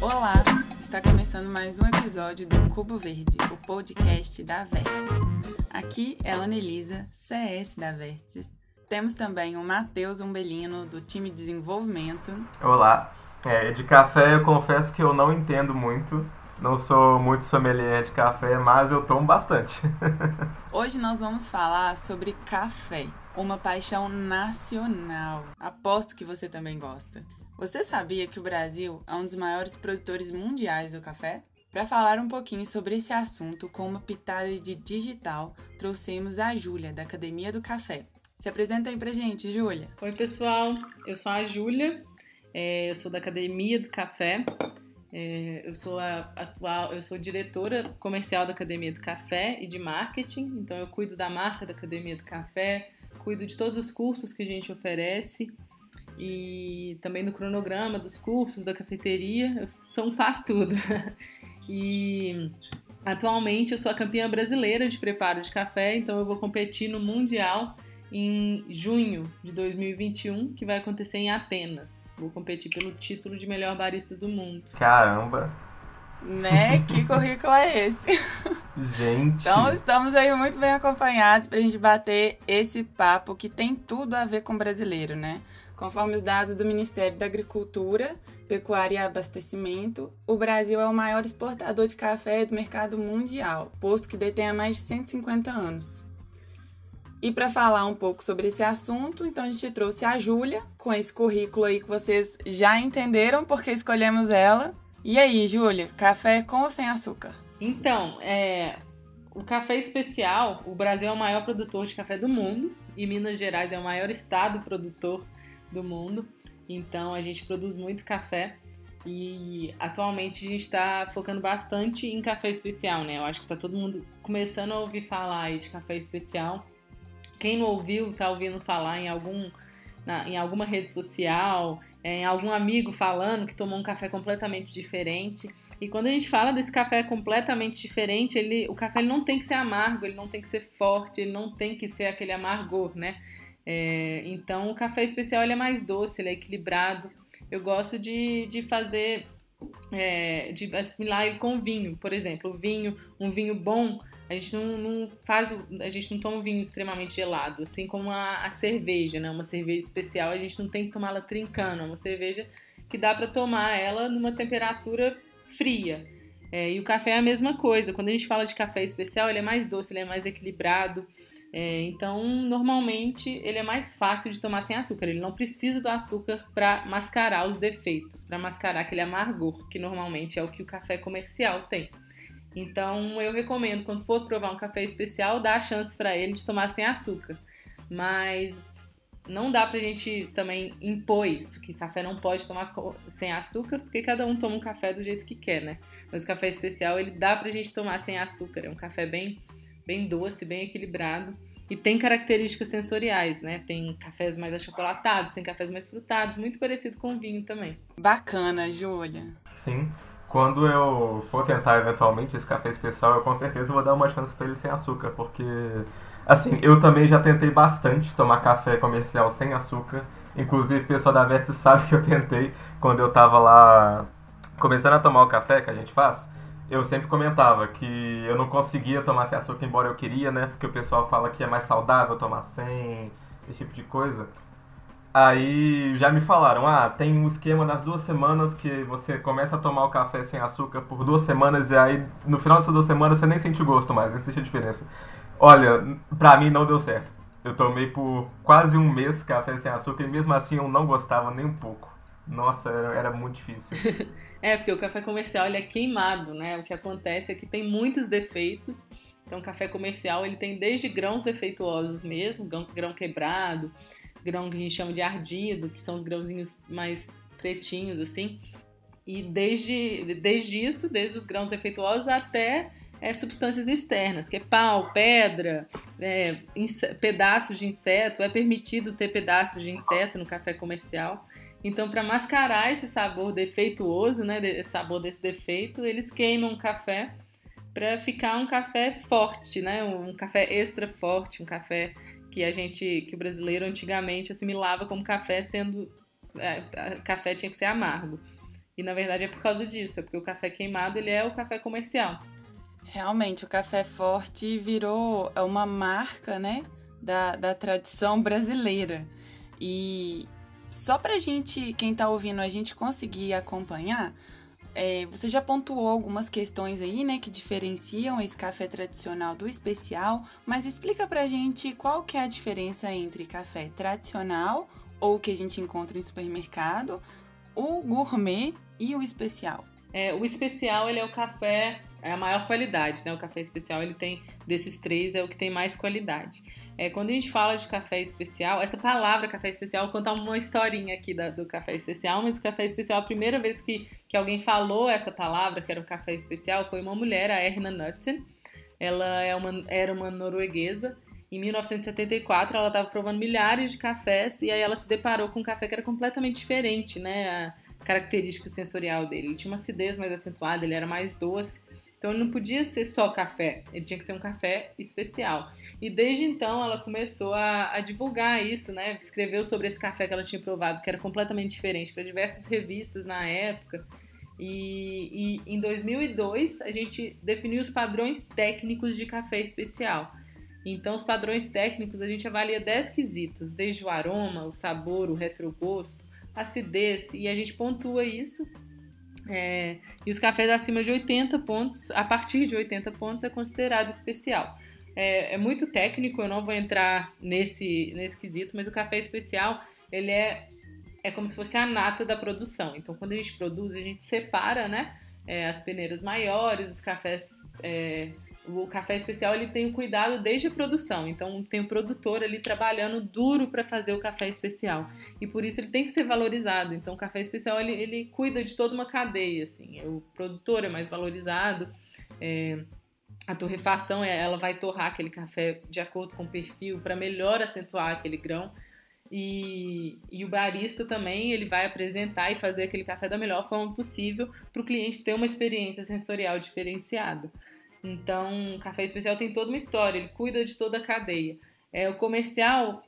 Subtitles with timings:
[0.00, 0.34] Olá,
[0.78, 5.18] está começando mais um episódio do Cubo Verde, o podcast da Vértices.
[5.68, 8.52] Aqui é a Ana Elisa, CS da Vértices.
[8.88, 12.32] Temos também o Matheus Umbelino, do time de desenvolvimento.
[12.62, 13.12] Olá,
[13.44, 16.24] é, de café eu confesso que eu não entendo muito,
[16.60, 19.82] não sou muito sommelier de café, mas eu tomo bastante.
[20.70, 25.46] Hoje nós vamos falar sobre café, uma paixão nacional.
[25.58, 27.24] Aposto que você também gosta.
[27.58, 31.42] Você sabia que o Brasil é um dos maiores produtores mundiais do café?
[31.70, 36.92] Para falar um pouquinho sobre esse assunto com uma pitada de digital, trouxemos a Júlia,
[36.92, 38.04] da Academia do Café.
[38.36, 39.88] Se apresenta aí pra gente, Júlia.
[40.00, 40.74] Oi, pessoal.
[41.06, 42.04] Eu sou a Júlia,
[42.52, 44.44] é, eu sou da Academia do Café.
[45.12, 49.78] É, eu sou a atual, eu sou diretora comercial da Academia do Café e de
[49.78, 54.32] marketing, então eu cuido da marca da Academia do Café, cuido de todos os cursos
[54.32, 55.50] que a gente oferece
[56.18, 60.74] e também do cronograma dos cursos, da cafeteria, eu sou um faz tudo.
[61.68, 62.50] e
[63.04, 67.00] atualmente eu sou a campeã brasileira de preparo de café, então eu vou competir no
[67.00, 67.76] Mundial
[68.12, 72.14] em junho de 2021, que vai acontecer em Atenas.
[72.16, 74.62] Vou competir pelo título de melhor barista do mundo.
[74.78, 75.73] Caramba!
[76.24, 76.78] Né?
[76.88, 78.06] Que currículo é esse?
[78.76, 79.36] Gente!
[79.40, 84.24] Então estamos aí muito bem acompanhados pra gente bater esse papo que tem tudo a
[84.24, 85.40] ver com brasileiro, né?
[85.76, 88.16] Conforme os dados do Ministério da Agricultura,
[88.48, 94.08] Pecuária e Abastecimento, o Brasil é o maior exportador de café do mercado mundial, posto
[94.08, 96.04] que detém há mais de 150 anos.
[97.22, 100.92] E para falar um pouco sobre esse assunto, então a gente trouxe a Júlia, com
[100.92, 104.74] esse currículo aí que vocês já entenderam porque escolhemos ela.
[105.04, 107.34] E aí, Júlia, café com ou sem açúcar?
[107.60, 108.78] Então, é,
[109.34, 113.38] o café especial, o Brasil é o maior produtor de café do mundo e Minas
[113.38, 115.22] Gerais é o maior estado produtor
[115.70, 116.26] do mundo.
[116.66, 118.56] Então a gente produz muito café
[119.04, 123.18] e atualmente a gente está focando bastante em café especial, né?
[123.18, 126.64] Eu acho que tá todo mundo começando a ouvir falar aí de café especial.
[127.38, 129.50] Quem não ouviu, tá ouvindo falar em algum
[130.06, 134.72] na, em alguma rede social, é, em algum amigo falando que tomou um café completamente
[134.74, 135.48] diferente.
[135.80, 139.38] E quando a gente fala desse café completamente diferente, ele, o café ele não tem
[139.38, 142.30] que ser amargo, ele não tem que ser forte, ele não tem que ter aquele
[142.30, 143.16] amargor, né?
[143.66, 147.10] É, então o café especial ele é mais doce, ele é equilibrado.
[147.50, 149.26] Eu gosto de, de fazer,
[149.90, 152.50] é, de assimilar ele com vinho, por exemplo.
[152.50, 153.98] O vinho, um vinho bom,
[154.28, 158.10] a gente não, não, faz, a gente não toma um vinho extremamente gelado, assim como
[158.10, 159.30] a, a cerveja, né?
[159.30, 162.46] Uma cerveja especial a gente não tem que tomá-la trincando, é uma cerveja
[162.88, 166.06] que dá para tomar ela numa temperatura fria.
[166.50, 167.92] É, e o café é a mesma coisa.
[167.92, 171.06] Quando a gente fala de café especial, ele é mais doce, ele é mais equilibrado.
[171.52, 175.06] É, então, normalmente, ele é mais fácil de tomar sem açúcar.
[175.06, 180.38] Ele não precisa do açúcar para mascarar os defeitos, para mascarar aquele amargor, que normalmente
[180.38, 181.90] é o que o café comercial tem.
[182.54, 186.46] Então, eu recomendo, quando for provar um café especial, dar a chance para ele de
[186.46, 187.36] tomar sem açúcar.
[187.90, 192.72] Mas não dá pra gente também impor isso, que café não pode tomar
[193.08, 195.78] sem açúcar, porque cada um toma um café do jeito que quer, né?
[196.12, 198.60] Mas o café especial, ele dá pra gente tomar sem açúcar.
[198.66, 199.38] É um café bem
[199.86, 201.36] bem doce, bem equilibrado.
[201.68, 203.62] E tem características sensoriais, né?
[203.66, 207.78] Tem cafés mais achocolatados, tem cafés mais frutados, muito parecido com vinho também.
[207.96, 209.22] Bacana, Júlia.
[209.54, 209.90] Sim.
[210.34, 214.34] Quando eu for tentar eventualmente esse café especial, eu com certeza vou dar uma chance
[214.34, 215.44] para ele sem açúcar, porque
[216.26, 220.02] assim, eu também já tentei bastante tomar café comercial sem açúcar.
[220.36, 224.06] Inclusive, o pessoal da Vets sabe que eu tentei quando eu tava lá
[224.58, 226.28] começando a tomar o café que a gente faz
[226.70, 230.46] eu sempre comentava que eu não conseguia tomar sem açúcar embora eu queria, né?
[230.46, 233.12] Porque o pessoal fala que é mais saudável tomar sem,
[233.48, 234.26] esse tipo de coisa.
[235.14, 239.58] Aí já me falaram, ah, tem um esquema das duas semanas que você começa a
[239.60, 243.18] tomar o café sem açúcar por duas semanas e aí no final dessas duas semanas
[243.18, 244.84] você nem sente o gosto mais, existe a diferença.
[245.38, 247.12] Olha, pra mim não deu certo.
[247.44, 251.30] Eu tomei por quase um mês café sem açúcar e mesmo assim eu não gostava
[251.30, 251.96] nem um pouco.
[252.26, 253.76] Nossa, era muito difícil.
[254.42, 256.58] é, porque o café comercial ele é queimado, né?
[256.58, 258.84] O que acontece é que tem muitos defeitos.
[259.26, 263.70] Então, o café comercial ele tem desde grãos defeituosos mesmo, grão quebrado,
[264.24, 268.40] grão que a gente chama de ardido, que são os grãozinhos mais pretinhos assim.
[269.06, 274.90] E desde, desde isso, desde os grãos defeituosos até é, substâncias externas, que é pau,
[274.92, 275.68] pedra,
[276.00, 276.36] é,
[277.00, 278.22] pedaços de inseto.
[278.22, 281.28] É permitido ter pedaços de inseto no café comercial.
[281.62, 287.14] Então, para mascarar esse sabor defeituoso, né, esse sabor desse defeito, eles queimam o café
[287.72, 291.94] para ficar um café forte, né, um café extra forte, um café
[292.34, 295.88] que a gente, que o brasileiro antigamente assimilava como café sendo
[296.36, 296.62] é,
[297.04, 298.18] café tinha que ser amargo.
[298.76, 301.32] E na verdade é por causa disso, é porque o café queimado ele é o
[301.32, 302.20] café comercial.
[302.86, 306.64] Realmente, o café forte virou uma marca, né,
[307.00, 309.06] da, da tradição brasileira.
[309.60, 310.28] E
[310.70, 314.12] só pra gente, quem tá ouvindo, a gente conseguir acompanhar,
[314.74, 320.24] é, você já pontuou algumas questões aí, né, que diferenciam esse café tradicional do especial,
[320.44, 324.68] mas explica pra gente qual que é a diferença entre café tradicional
[325.00, 327.00] ou que a gente encontra em supermercado,
[327.54, 329.64] o gourmet e o especial.
[329.92, 333.14] É, o especial ele é o café é a maior qualidade, né?
[333.14, 336.42] O café especial ele tem desses três é o que tem mais qualidade.
[336.76, 340.36] É, quando a gente fala de café especial, essa palavra café especial, vou contar uma
[340.36, 344.16] historinha aqui da, do café especial, mas o café especial, a primeira vez que, que
[344.16, 348.24] alguém falou essa palavra, que era um café especial, foi uma mulher, a Erna Knudsen.
[348.80, 350.96] Ela é uma, era uma norueguesa.
[351.30, 355.44] Em 1974, ela estava provando milhares de cafés e aí ela se deparou com um
[355.44, 357.54] café que era completamente diferente, né?
[357.80, 359.28] A característica sensorial dele.
[359.28, 361.60] Ele tinha uma acidez mais acentuada, ele era mais doce.
[361.98, 365.50] Então ele não podia ser só café, ele tinha que ser um café especial.
[365.80, 368.96] E desde então ela começou a, a, divulgar isso, né?
[369.00, 373.04] Escreveu sobre esse café que ela tinha provado, que era completamente diferente, para diversas revistas
[373.04, 373.86] na época.
[374.38, 380.14] E, e, em 2002 a gente definiu os padrões técnicos de café especial.
[380.66, 385.14] Então, os padrões técnicos a gente avalia 10 quesitos, desde o aroma, o sabor, o
[385.14, 386.02] retrogosto,
[386.34, 388.50] acidez, e a gente pontua isso.
[389.28, 393.90] É, e os cafés acima de 80 pontos, a partir de 80 pontos, é considerado
[393.90, 394.58] especial
[394.96, 399.62] é, é, muito técnico, eu não vou entrar nesse, nesse quesito, mas o café especial,
[399.90, 400.48] ele é,
[401.02, 402.74] é como se fosse a nata da produção.
[402.76, 404.96] Então, quando a gente produz, a gente separa, né,
[405.26, 407.28] é, as peneiras maiores, os cafés...
[407.62, 408.10] É,
[408.46, 412.38] o café especial ele tem o cuidado desde a produção, então tem o produtor ali
[412.38, 416.74] trabalhando duro para fazer o café especial e por isso ele tem que ser valorizado.
[416.74, 420.68] Então o café especial ele, ele cuida de toda uma cadeia, assim, o produtor é
[420.68, 421.74] mais valorizado,
[422.20, 422.62] é,
[423.26, 427.40] a torrefação é, ela vai torrar aquele café de acordo com o perfil para melhor
[427.40, 428.52] acentuar aquele grão.
[429.10, 433.72] E, e, o barista também ele vai apresentar e fazer aquele café da melhor forma
[433.74, 437.30] possível para o cliente ter uma experiência sensorial diferenciada.
[437.82, 441.36] Então, o café especial tem toda uma história, ele cuida de toda a cadeia.
[441.72, 442.82] É, o comercial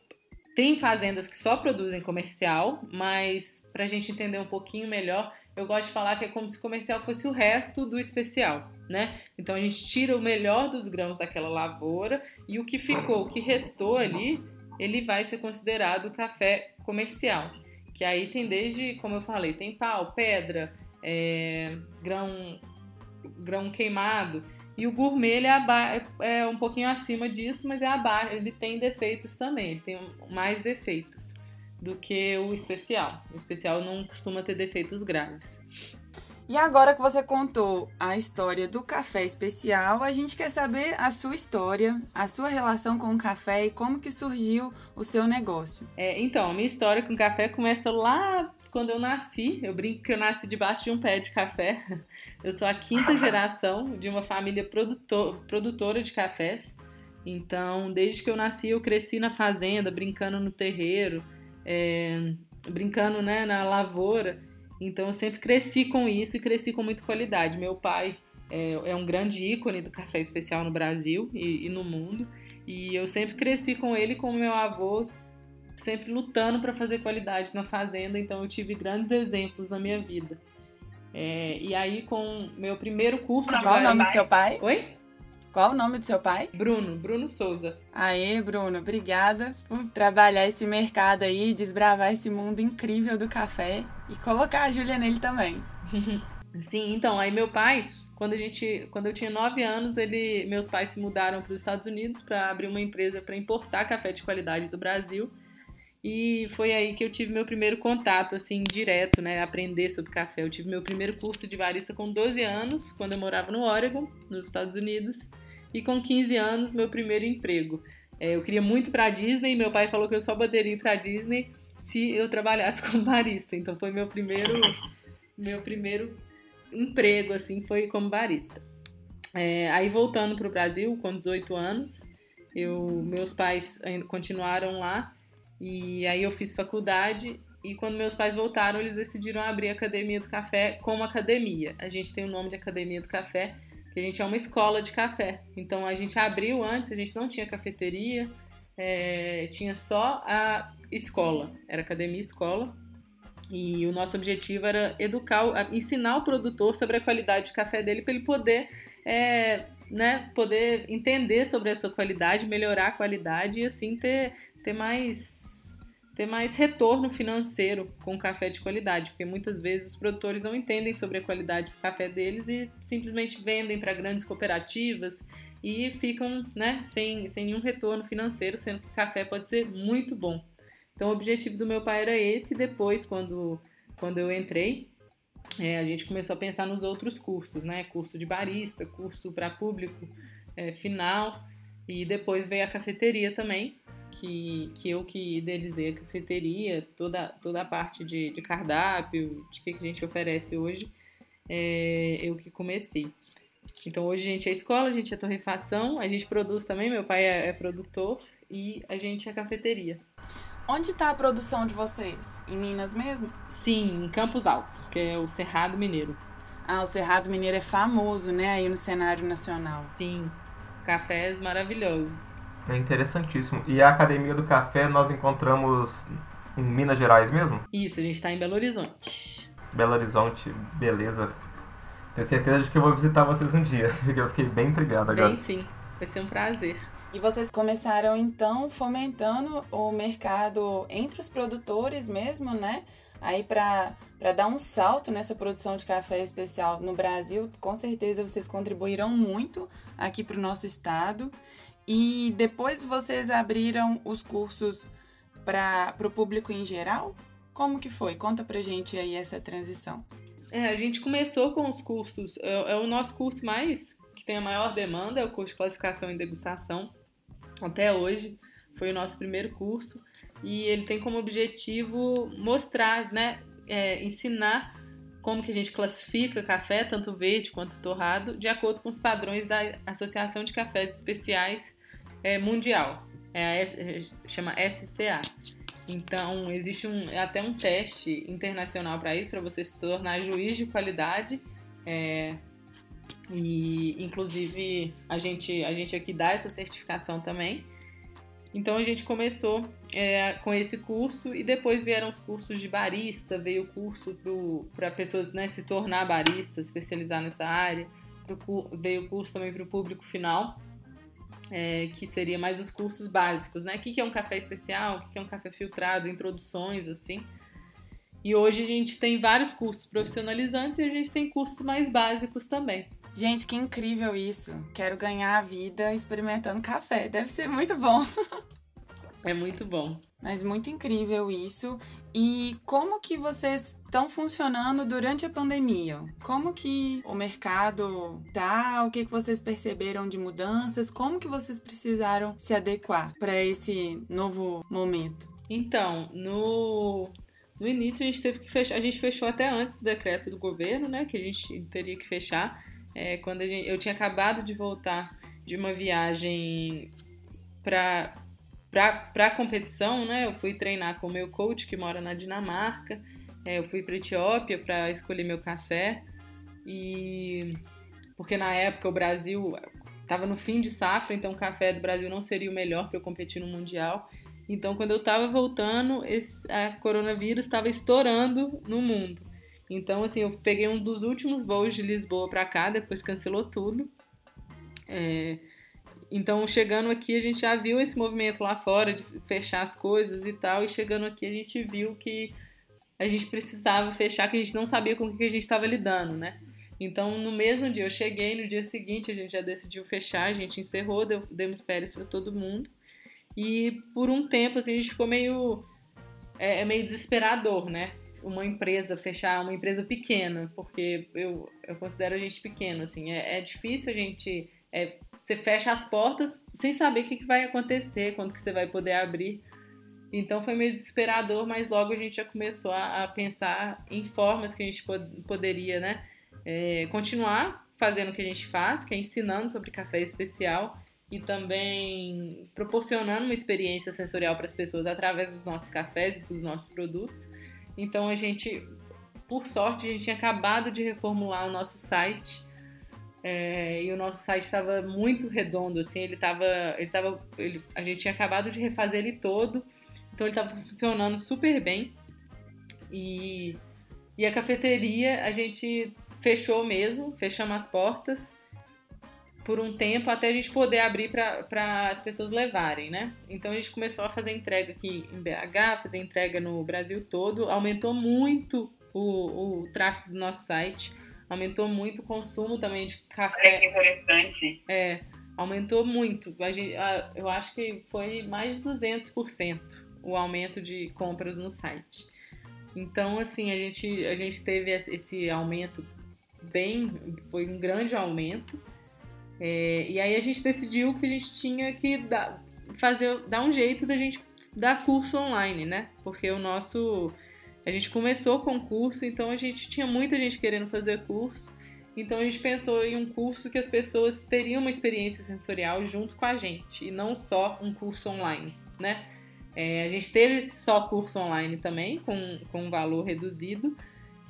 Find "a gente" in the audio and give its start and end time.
3.85-4.11, 9.55-9.87, 40.03-40.37, 98.35-98.87, 141.79-142.15, 144.01-144.21, 145.87-146.19, 146.93-147.17, 185.79-186.07, 199.85-200.05, 204.29-204.49, 204.89-205.13, 205.99-206.27, 208.89-209.29, 228.01-228.17, 260.69-261.01, 275.51-275.73, 295.09-295.63, 295.63-295.95, 298.77-299.05, 318.65-318.99, 320.83-321.11, 348.05-348.23, 348.77-349.01, 351.17-351.63, 387.17-387.41, 391.27-391.63, 392.99-393.27, 394.37-394.55, 395.25-395.43, 399.11-399.33, 400.25-400.61, 404.73-404.91, 412.15-412.41, 413.91-414.51, 421.93-422.17, 424.63-424.83, 428.23-428.47, 438.09-438.67, 439.87-440.05, 447.75-448.03, 455.25-455.93, 460.29-460.53, 463.51-463.73, 476.41-476.75, 483.51-484.07, 484.07-484.45, 490.15-490.43, 491.07-491.35, 497.67-497.91, 499.29-499.69, 502.19-502.39, 506.25-506.87, 509.87-510.13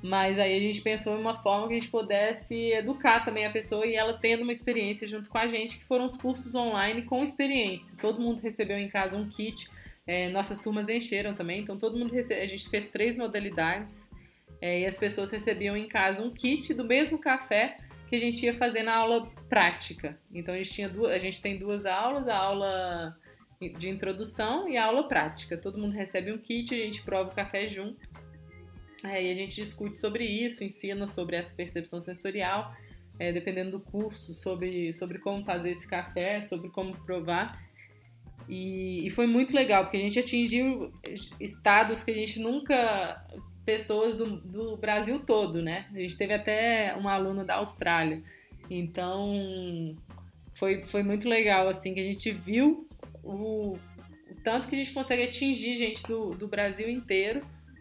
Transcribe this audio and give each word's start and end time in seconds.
mas 0.01 0.39
aí 0.39 0.57
a 0.57 0.61
gente 0.61 0.81
pensou 0.81 1.19
em 1.19 1.21
uma 1.21 1.43
forma 1.43 1.67
que 1.67 1.75
a 1.75 1.77
gente 1.77 1.91
pudesse 1.91 2.55
educar 2.71 3.25
também 3.25 3.45
a 3.45 3.51
pessoa 3.51 3.85
e 3.85 3.97
ela 3.97 4.15
tendo 4.15 4.45
uma 4.45 4.53
experiência 4.53 5.07
junto 5.09 5.29
com 5.29 5.37
a 5.37 5.49
gente, 5.49 5.79
que 5.79 5.85
foram 5.85 6.07
os 6.07 6.17
cursos 6.17 6.55
online 6.55 7.03
com 7.03 7.25
experiência. 7.25 7.95
Todo 8.01 8.21
mundo 8.21 8.41
recebeu 8.41 8.79
em 8.79 8.89
casa 8.89 9.17
um 9.17 9.29
kit, 9.29 9.69
é, 10.07 10.29
nossas 10.29 10.61
turmas 10.61 10.89
encheram 10.89 11.35
também, 11.35 11.61
então 11.61 11.77
todo 11.77 11.99
mundo 11.99 12.13
recebeu, 12.13 12.45
a 12.45 12.47
gente 12.47 12.69
fez 12.69 12.89
três 12.89 13.17
modalidades 13.17 14.09
é, 14.61 14.81
e 14.81 14.87
as 14.87 14.97
pessoas 14.97 15.31
recebiam 15.31 15.77
em 15.77 15.89
casa 15.89 16.23
um 16.23 16.31
kit 16.33 16.73
do 16.73 16.85
mesmo 16.85 17.19
café 17.19 17.79
que 18.07 18.15
a 18.15 18.21
gente 18.21 18.45
ia 18.45 18.55
fazer 18.55 18.83
na 18.83 18.95
aula 18.95 19.29
prática. 19.49 20.19
Então 20.33 20.55
a 20.55 20.59
gente, 20.59 20.73
tinha 20.73 20.89
duas, 20.89 21.13
a 21.13 21.19
gente 21.19 21.41
tem 21.41 21.59
duas 21.59 21.85
aulas, 21.85 22.29
a 22.29 22.37
aula 22.37 23.17
de 23.61 23.89
introdução 23.89 24.69
e 24.69 24.77
a 24.77 24.85
aula 24.85 25.09
prática. 25.09 25.57
Todo 25.57 25.79
mundo 25.79 25.93
recebe 25.93 26.33
um 26.33 26.39
kit, 26.39 26.73
a 26.75 26.79
gente 26.79 27.03
prova 27.03 27.31
o 27.31 27.35
café 27.35 27.69
junto. 27.69 27.99
É, 29.05 29.23
e 29.23 29.31
a 29.31 29.35
gente 29.35 29.55
discute 29.55 29.99
sobre 29.99 30.25
isso, 30.25 30.65
ensina 30.65 31.07
sobre 31.07 31.37
essa 31.37 31.55
percepção 31.55 32.01
sensorial, 32.01 32.75
é, 33.19 33.33
dependendo 33.33 33.73
do 33.73 33.81
curso, 33.81 34.33
sobre, 34.35 34.93
sobre 34.93 35.19
como 35.19 35.45
fazer 35.45 35.71
esse 35.71 35.87
café, 35.87 36.43
sobre 36.43 36.71
como 36.71 36.97
provar. 37.05 37.66
E, 38.49 39.07
e, 39.07 39.11
foi 39.11 39.27
muito 39.27 39.55
legal, 39.55 39.85
porque 39.85 39.97
a 39.97 40.01
gente 40.01 40.19
atingiu 40.19 40.93
estados 41.41 42.03
que 42.05 42.11
a 42.11 42.15
gente 42.15 42.39
nunca. 42.39 43.25
pessoas 43.65 44.17
do, 44.17 44.37
do 44.37 44.77
Brasil 44.77 45.19
todo, 45.19 45.61
né? 45.61 45.87
A 45.93 45.99
gente 45.99 46.17
teve 46.17 46.35
até 46.35 46.95
uma 46.97 47.13
aluna 47.13 47.45
da 47.45 47.57
Austrália. 47.57 48.23
Então 48.71 49.97
foi, 50.55 50.85
foi 50.87 51.03
muito 51.03 51.29
legal, 51.29 51.69
assim, 51.69 51.93
que 51.93 52.01
a 52.01 52.05
gente 52.05 52.33
viu 52.33 52.89
o, 53.23 53.73
o 53.75 53.79
tanto 54.43 54.69
que 54.69 54.75
a 54.75 54.79
gente 54.79 54.93
consegue 54.93 55.25
atingir 55.25 55.77
gente 55.77 56.03
do, 56.05 56.31
do 56.31 56.49
Brasil 56.49 56.89
inteiro 56.89 57.41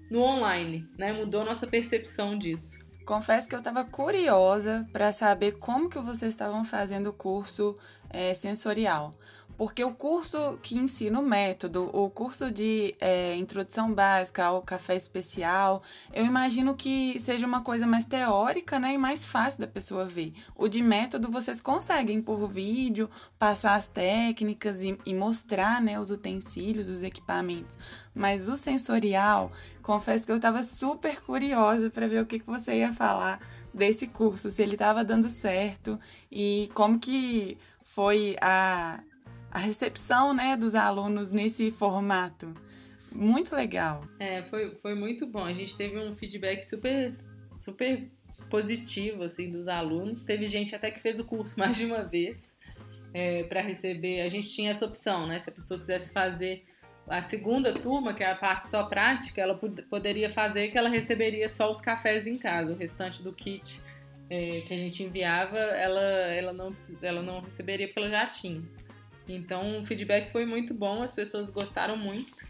no 0.10 0.22
online, 0.22 0.88
né? 0.98 1.13
Mudou 1.13 1.43
nossa 1.45 1.65
percepção 1.65 2.37
disso. 2.37 2.85
Confesso 3.05 3.48
que 3.48 3.53
eu 3.53 3.59
estava 3.59 3.85
curiosa 3.85 4.87
para 4.92 5.11
saber 5.11 5.53
como 5.53 5.89
que 5.89 6.00
vocês 6.00 6.33
estavam 6.33 6.66
fazendo 6.66 7.07
o 7.07 7.13
curso 7.13 7.75
é, 8.09 8.33
sensorial. 8.33 9.13
Porque 9.57 9.83
o 9.83 9.91
curso 9.91 10.59
que 10.61 10.77
ensina 10.77 11.20
o 11.20 11.24
método, 11.24 11.89
o 11.94 12.09
curso 12.09 12.51
de 12.51 12.94
é, 13.00 13.35
introdução 13.35 13.94
básica 13.94 14.46
ao 14.46 14.61
café 14.61 14.96
especial, 14.96 15.81
eu 16.13 16.25
imagino 16.25 16.75
que 16.75 17.18
seja 17.20 17.48
uma 17.48 17.61
coisa 17.61 17.87
mais 17.87 18.05
teórica 18.05 18.77
né, 18.79 18.94
e 18.94 18.98
mais 18.98 19.25
fácil 19.25 19.61
da 19.61 19.68
pessoa 19.68 20.05
ver. 20.05 20.33
O 20.55 20.68
de 20.68 20.81
método 20.81 21.31
vocês 21.31 21.61
conseguem 21.61 22.22
por 22.22 22.48
vídeo 22.48 23.09
passar 23.39 23.75
as 23.75 23.87
técnicas 23.87 24.81
e, 24.81 25.00
e 25.05 25.13
mostrar 25.13 25.81
né, 25.81 25.98
os 26.00 26.11
utensílios, 26.11 26.89
os 26.89 27.01
equipamentos. 27.01 27.77
Mas 28.13 28.50
o 28.50 28.57
sensorial, 28.57 29.50
confesso 29.81 30.25
que 30.25 30.31
eu 30.31 30.37
estava 30.37 30.63
super 30.63 31.22
curiosa 31.22 31.89
para 31.89 32.07
ver 32.07 32.22
o 32.22 32.25
que, 32.25 32.39
que 32.39 32.46
você 32.46 32.79
ia 32.79 32.94
falar 32.94 33.39
desse 33.74 34.07
curso, 34.07 34.50
se 34.50 34.61
ele 34.61 34.74
estava 34.74 35.03
dando 35.03 35.29
certo 35.29 36.00
e 36.31 36.70
como 36.74 36.98
que 36.98 37.57
foi 37.83 38.35
a 38.41 39.01
a 39.55 39.57
recepção 39.57 40.33
né, 40.33 40.57
dos 40.57 40.75
alunos 40.75 41.31
nesse 41.31 41.72
formato. 41.72 42.53
Muito 43.09 43.55
legal. 43.55 44.03
É, 44.20 44.44
foi, 44.44 44.75
foi 44.81 44.94
muito 44.94 45.25
bom. 45.25 45.46
A 45.46 45.53
gente 45.53 45.77
teve 45.77 45.98
um 45.98 46.13
feedback 46.13 46.61
super, 46.63 47.15
super 47.55 48.05
positivo 48.50 49.24
assim, 49.24 49.50
dos 49.50 49.70
alunos. 49.70 50.24
Teve 50.24 50.46
gente 50.48 50.75
até 50.75 50.91
que 50.91 51.00
fez 51.00 51.22
o 51.22 51.24
curso 51.24 51.55
mais 51.57 51.77
de 51.77 51.85
uma 51.85 52.03
vez 52.03 52.53
é, 53.13 53.44
para 53.44 53.61
receber. 53.61 54.24
A 54.24 54.29
gente 54.29 54.50
tinha 54.50 54.72
essa 54.72 54.85
opção, 54.85 55.25
né? 55.25 55.39
Se 55.39 55.50
a 55.50 55.53
pessoa 55.53 55.79
quisesse 55.79 56.11
fazer 56.11 56.65
a 57.07 57.22
segunda 57.22 57.72
turma, 57.72 58.13
que 58.13 58.24
é 58.24 58.31
a 58.31 58.35
parte 58.35 58.70
só 58.70 58.83
prática, 58.83 59.41
ela 59.41 59.57
poderia 59.89 60.29
fazer 60.29 60.68
que 60.68 60.77
ela 60.77 60.89
receberia 60.89 61.48
só 61.48 61.72
os 61.72 61.79
cafés 61.79 62.27
em 62.27 62.37
casa. 62.37 62.74
O 62.74 62.75
restante 62.75 63.24
do 63.24 63.31
kit 63.31 63.79
é, 64.29 64.63
que 64.68 64.74
a 64.74 64.77
gente 64.77 65.01
enviava, 65.01 65.57
ela, 65.57 66.01
ela, 66.01 66.51
não, 66.51 66.74
ela 67.01 67.22
não 67.22 67.39
receberia 67.39 67.87
porque 67.87 68.00
ela 68.00 68.09
já 68.09 68.27
tinha. 68.27 68.61
Então 69.27 69.79
o 69.79 69.85
feedback 69.85 70.31
foi 70.31 70.46
muito 70.46 70.74
bom, 70.74 71.01
as 71.01 71.11
pessoas 71.11 71.50
gostaram 71.50 71.98
muito. 71.98 72.48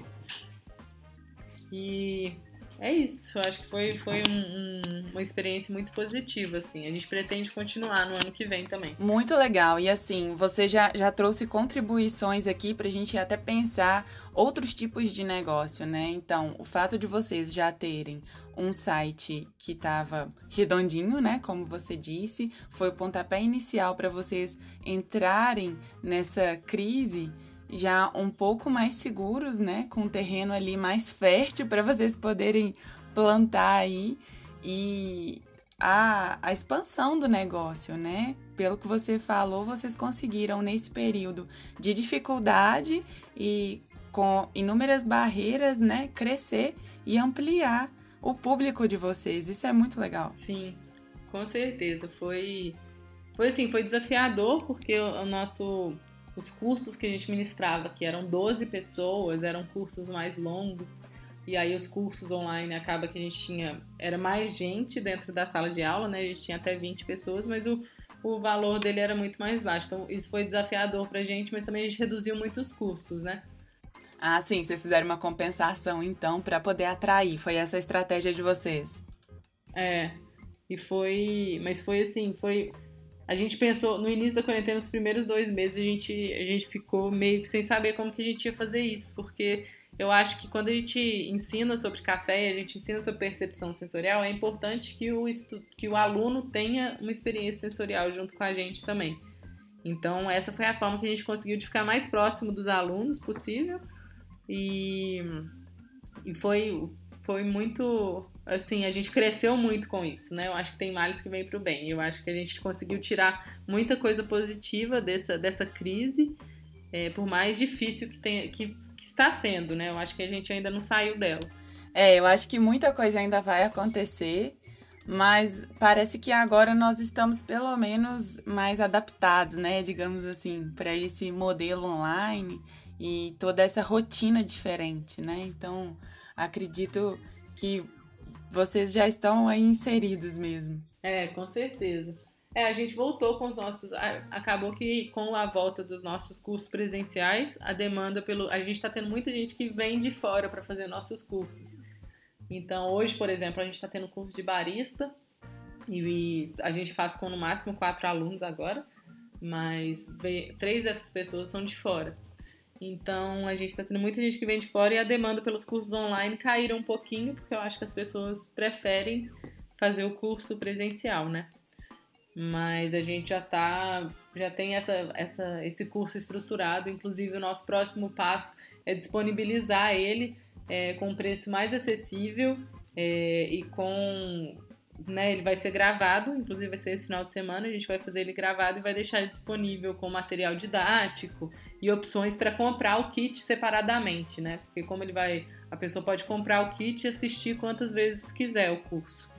E 1.72 2.34
é 2.80 2.92
isso, 2.92 3.40
acho 3.40 3.60
que 3.60 3.68
foi, 3.68 3.98
foi 3.98 4.22
um, 4.30 4.32
um, 4.32 5.10
uma 5.12 5.22
experiência 5.22 5.74
muito 5.74 5.92
positiva, 5.92 6.58
assim. 6.58 6.86
A 6.86 6.92
gente 6.92 7.08
pretende 7.08 7.52
continuar 7.52 8.06
no 8.06 8.14
ano 8.14 8.32
que 8.32 8.46
vem 8.46 8.66
também. 8.66 8.96
Muito 9.00 9.36
legal. 9.36 9.80
E 9.80 9.90
assim, 9.90 10.36
você 10.36 10.68
já, 10.68 10.92
já 10.94 11.12
trouxe 11.12 11.48
contribuições 11.48 12.48
aqui 12.48 12.74
pra 12.74 12.90
gente 12.90 13.18
até 13.18 13.38
pensar 13.38 14.06
outros 14.34 14.74
tipos 14.74 15.12
de 15.12 15.24
negócio, 15.24 15.86
né? 15.86 16.10
Então, 16.10 16.56
o 16.60 16.66
fato 16.66 16.98
de 16.98 17.08
vocês 17.08 17.54
já 17.54 17.72
terem 17.72 18.22
um 18.58 18.72
site 18.72 19.48
que 19.58 19.74
estava 19.74 20.30
redondinho, 20.50 21.20
né? 21.20 21.40
Como 21.44 21.66
você 21.66 21.96
disse, 21.96 22.50
foi 22.70 22.90
o 22.90 22.94
pontapé 22.94 23.42
inicial 23.42 23.96
para 23.96 24.10
vocês 24.10 24.58
entrarem 24.86 25.78
nessa 26.02 26.58
crise 26.58 27.32
já 27.70 28.12
um 28.16 28.30
pouco 28.30 28.70
mais 28.70 28.94
seguros, 28.94 29.60
né? 29.60 29.88
Com 29.90 30.02
o 30.02 30.10
terreno 30.10 30.54
ali 30.54 30.78
mais 30.78 31.10
fértil 31.10 31.68
para 31.68 31.82
vocês 31.82 32.16
poderem 32.16 32.74
plantar 33.14 33.78
aí 33.78 34.18
e 34.64 35.42
a, 35.80 36.38
a 36.42 36.54
expansão 36.54 37.20
do 37.20 37.28
negócio, 37.28 37.96
né? 37.98 38.36
Pelo 38.56 38.78
que 38.78 38.88
você 38.88 39.20
falou, 39.20 39.66
vocês 39.66 39.96
conseguiram 39.96 40.62
nesse 40.62 40.90
período 40.90 41.48
de 41.80 41.94
dificuldade 41.94 43.02
e 43.36 43.82
com 44.12 44.50
inúmeras 44.56 45.04
barreiras, 45.04 45.80
né? 45.80 46.10
Crescer 46.16 46.76
e 47.06 47.18
ampliar 47.18 47.92
o 48.22 48.34
público 48.34 48.88
de 48.88 48.96
vocês. 48.96 49.50
Isso 49.50 49.68
é 49.68 49.74
muito 49.74 50.00
legal. 50.00 50.32
Sim, 50.34 50.76
com 51.32 51.46
certeza. 51.48 52.10
Foi, 52.18 52.74
foi 53.36 53.50
assim, 53.50 53.70
foi 53.70 53.84
desafiador 53.84 54.64
porque 54.66 54.98
o 54.98 55.26
nosso 55.26 55.94
os 56.36 56.50
cursos 56.50 56.96
que 56.96 57.06
a 57.06 57.10
gente 57.10 57.30
ministrava, 57.32 57.90
que 57.90 58.06
eram 58.06 58.26
12 58.26 58.66
pessoas, 58.66 59.44
eram 59.44 59.66
cursos 59.66 60.10
mais 60.10 60.38
longos. 60.38 61.00
E 61.48 61.56
aí 61.56 61.76
os 61.76 61.88
cursos 61.88 62.32
online 62.32 62.74
acaba 62.74 63.08
que 63.08 63.18
a 63.18 63.22
gente 63.22 63.38
tinha. 63.38 63.82
Era 64.00 64.18
mais 64.18 64.58
gente 64.58 65.00
dentro 65.00 65.32
da 65.32 65.46
sala 65.46 65.70
de 65.70 65.84
aula, 65.84 66.08
né? 66.08 66.20
A 66.20 66.24
gente 66.24 66.42
tinha 66.42 66.58
até 66.58 66.76
20 66.76 67.06
pessoas, 67.06 67.46
mas 67.46 67.68
o, 67.68 67.84
o 68.24 68.40
valor 68.40 68.80
dele 68.80 69.00
era 69.00 69.16
muito 69.16 69.38
mais 69.38 69.62
baixo. 69.62 69.86
Então 69.88 70.06
isso 70.10 70.30
foi 70.30 70.44
desafiador 70.44 71.08
pra 71.08 71.24
gente, 71.24 71.54
mas 71.54 71.64
também 71.64 71.86
a 71.86 71.90
gente 71.90 72.00
reduziu 72.00 72.36
muito 72.36 72.60
os 72.60 72.74
custos, 72.74 73.22
né? 73.22 73.44
Ah, 74.20 74.42
sim, 74.42 74.64
vocês 74.64 74.82
fizeram 74.82 75.06
uma 75.06 75.18
compensação 75.18 76.02
então 76.02 76.42
para 76.42 76.60
poder 76.60 76.86
atrair. 76.86 77.38
Foi 77.38 77.56
essa 77.56 77.76
a 77.76 77.80
estratégia 77.80 78.34
de 78.34 78.42
vocês? 78.42 79.04
É. 79.76 80.12
E 80.68 80.78
foi, 80.78 81.60
mas 81.64 81.82
foi 81.82 82.02
assim, 82.02 82.34
foi 82.34 82.72
a 83.28 83.36
gente 83.36 83.58
pensou, 83.58 83.98
no 83.98 84.08
início 84.10 84.36
da 84.36 84.44
quarentena, 84.44 84.76
nos 84.76 84.88
primeiros 84.88 85.26
dois 85.26 85.52
meses, 85.52 85.78
a 85.78 85.82
gente, 85.82 86.34
a 86.34 86.46
gente 86.46 86.68
ficou 86.68 87.12
meio 87.12 87.42
que 87.42 87.48
sem 87.48 87.62
saber 87.62 87.94
como 87.94 88.12
que 88.12 88.22
a 88.22 88.26
gente 88.26 88.46
ia 88.46 88.54
fazer 88.54 88.82
isso, 88.82 89.16
porque 89.16 89.66
eu 89.98 90.12
acho 90.12 90.42
que 90.42 90.48
quando 90.48 90.68
a 90.68 90.72
gente 90.72 91.00
ensina 91.00 91.78
sobre 91.78 92.02
café, 92.02 92.52
a 92.52 92.56
gente 92.56 92.78
ensina 92.78 93.02
sobre 93.02 93.20
percepção 93.20 93.74
sensorial, 93.74 94.24
é 94.24 94.30
importante 94.30 94.96
que 94.96 95.12
o, 95.12 95.26
que 95.78 95.88
o 95.88 95.96
aluno 95.96 96.44
tenha 96.52 96.98
uma 97.02 97.12
experiência 97.12 97.70
sensorial 97.70 98.12
junto 98.12 98.34
com 98.34 98.44
a 98.44 98.54
gente 98.54 98.86
também. 98.86 99.18
Então, 99.86 100.30
essa 100.30 100.52
foi 100.52 100.66
a 100.66 100.74
forma 100.74 101.00
que 101.00 101.06
a 101.06 101.10
gente 101.10 101.24
conseguiu 101.24 101.58
de 101.58 101.66
ficar 101.68 101.86
mais 101.86 102.08
próximo 102.08 102.52
dos 102.52 102.68
alunos 102.68 103.20
possível. 103.20 103.80
E, 104.50 105.22
e 106.26 106.34
foi, 106.34 106.90
foi 107.22 107.44
muito. 107.44 108.28
Assim, 108.46 108.86
a 108.86 108.92
gente 108.92 109.10
cresceu 109.10 109.58
muito 109.58 109.88
com 109.88 110.06
isso, 110.06 110.34
né? 110.34 110.48
Eu 110.48 110.54
acho 110.54 110.74
que 110.74 110.78
tem 110.78 110.94
males 110.94 111.20
que 111.20 111.28
vêm 111.28 111.44
para 111.44 111.58
o 111.58 111.60
bem. 111.60 111.90
Eu 111.90 112.00
acho 112.00 112.24
que 112.24 112.30
a 112.30 112.34
gente 112.34 112.62
conseguiu 112.62 113.00
tirar 113.00 113.60
muita 113.68 113.96
coisa 113.96 114.24
positiva 114.24 115.02
dessa, 115.02 115.38
dessa 115.38 115.66
crise, 115.66 116.36
é, 116.92 117.10
por 117.10 117.26
mais 117.26 117.58
difícil 117.58 118.08
que, 118.08 118.20
tenha, 118.20 118.48
que, 118.50 118.68
que 118.96 119.04
está 119.04 119.32
sendo, 119.32 119.76
né? 119.76 119.90
Eu 119.90 119.98
acho 119.98 120.16
que 120.16 120.22
a 120.22 120.28
gente 120.28 120.54
ainda 120.54 120.70
não 120.70 120.80
saiu 120.80 121.18
dela. 121.18 121.42
É, 121.94 122.20
eu 122.20 122.26
acho 122.26 122.48
que 122.48 122.60
muita 122.60 122.94
coisa 122.94 123.20
ainda 123.20 123.42
vai 123.42 123.64
acontecer. 123.64 124.56
Mas 125.08 125.68
parece 125.80 126.18
que 126.18 126.32
agora 126.32 126.74
nós 126.74 127.00
estamos 127.00 127.42
pelo 127.42 127.78
menos 127.78 128.40
mais 128.44 128.82
adaptados, 128.82 129.56
né, 129.56 129.84
digamos 129.84 130.26
assim, 130.26 130.72
para 130.76 130.96
esse 130.96 131.32
modelo 131.32 131.86
online 131.86 132.60
e 133.00 133.36
toda 133.38 133.62
essa 133.62 133.84
rotina 133.84 134.44
diferente, 134.44 135.22
né? 135.22 135.44
Então, 135.46 135.96
acredito 136.36 137.20
que 137.56 137.86
vocês 138.56 138.94
já 138.94 139.06
estão 139.08 139.48
aí 139.48 139.62
inseridos 139.62 140.38
mesmo. 140.38 140.82
É, 141.04 141.28
com 141.28 141.46
certeza. 141.46 142.18
É, 142.56 142.64
a 142.64 142.74
gente 142.74 142.96
voltou 142.96 143.38
com 143.38 143.48
os 143.48 143.56
nossos. 143.56 143.92
Acabou 144.32 144.72
que 144.72 145.10
com 145.10 145.36
a 145.36 145.46
volta 145.46 145.84
dos 145.84 146.02
nossos 146.02 146.40
cursos 146.40 146.70
presenciais, 146.70 147.58
a 147.60 147.74
demanda 147.74 148.22
pelo. 148.22 148.50
A 148.50 148.60
gente 148.60 148.78
está 148.78 148.90
tendo 148.90 149.10
muita 149.10 149.30
gente 149.30 149.56
que 149.56 149.68
vem 149.68 150.00
de 150.00 150.10
fora 150.10 150.48
para 150.48 150.64
fazer 150.64 150.88
nossos 150.88 151.22
cursos. 151.22 151.76
Então, 152.50 152.92
hoje, 152.92 153.16
por 153.16 153.30
exemplo, 153.30 153.62
a 153.62 153.66
gente 153.66 153.74
está 153.74 153.90
tendo 153.90 154.08
curso 154.08 154.38
de 154.38 154.44
barista 154.44 155.14
e 155.90 156.46
a 156.62 156.72
gente 156.72 156.94
faz 156.94 157.16
com 157.16 157.30
no 157.30 157.38
máximo 157.38 157.76
quatro 157.76 158.08
alunos 158.08 158.42
agora, 158.42 158.86
mas 159.42 160.06
três 160.58 160.86
dessas 160.86 161.10
pessoas 161.10 161.50
são 161.50 161.66
de 161.66 161.76
fora. 161.76 162.18
Então, 162.80 163.48
a 163.48 163.56
gente 163.56 163.70
está 163.70 163.84
tendo 163.84 164.00
muita 164.00 164.22
gente 164.22 164.38
que 164.38 164.46
vem 164.46 164.60
de 164.60 164.68
fora 164.68 164.94
e 164.94 164.98
a 164.98 165.04
demanda 165.04 165.42
pelos 165.42 165.64
cursos 165.64 165.92
online 165.94 166.38
caíram 166.38 166.78
um 166.78 166.84
pouquinho, 166.84 167.34
porque 167.34 167.54
eu 167.54 167.60
acho 167.60 167.78
que 167.78 167.86
as 167.86 167.94
pessoas 167.94 168.48
preferem 168.48 169.32
fazer 169.80 170.04
o 170.04 170.12
curso 170.12 170.58
presencial, 170.58 171.30
né? 171.30 171.48
Mas 172.36 172.94
a 172.94 173.02
gente 173.02 173.30
já 173.30 173.40
tá, 173.40 174.12
já 174.36 174.52
tem 174.52 174.76
essa, 174.76 174.92
essa, 175.16 175.66
esse 175.66 175.86
curso 175.86 176.18
estruturado, 176.18 176.90
inclusive 176.90 177.38
o 177.38 177.40
nosso 177.40 177.66
próximo 177.66 178.10
passo 178.10 178.54
é 178.86 178.94
disponibilizar 178.94 179.94
ele 179.96 180.38
é, 180.68 180.94
com 180.94 181.10
um 181.10 181.16
preço 181.16 181.50
mais 181.50 181.74
acessível 181.74 182.58
é, 182.96 183.48
e 183.50 183.64
com. 183.64 184.58
Né, 185.08 185.34
ele 185.34 185.42
vai 185.42 185.56
ser 185.56 185.72
gravado, 185.72 186.34
inclusive 186.34 186.70
vai 186.70 186.78
ser 186.78 186.92
esse 186.92 187.08
final 187.08 187.26
de 187.26 187.32
semana, 187.32 187.68
a 187.68 187.72
gente 187.72 187.86
vai 187.86 188.00
fazer 188.00 188.22
ele 188.22 188.34
gravado 188.34 188.80
e 188.80 188.82
vai 188.82 188.94
deixar 188.94 189.20
ele 189.20 189.30
disponível 189.30 189.94
com 189.94 190.10
material 190.10 190.56
didático 190.56 191.52
e 191.82 191.92
opções 191.92 192.38
para 192.38 192.52
comprar 192.52 192.98
o 193.00 193.12
kit 193.12 193.40
separadamente, 193.40 194.40
né? 194.40 194.60
Porque 194.66 194.84
como 194.84 195.04
ele 195.04 195.12
vai. 195.12 195.48
A 195.70 195.76
pessoa 195.76 196.04
pode 196.04 196.24
comprar 196.24 196.62
o 196.62 196.78
kit 196.78 197.04
e 197.04 197.08
assistir 197.10 197.58
quantas 197.58 197.92
vezes 197.92 198.32
quiser 198.32 198.72
o 198.72 198.82
curso. 198.84 199.36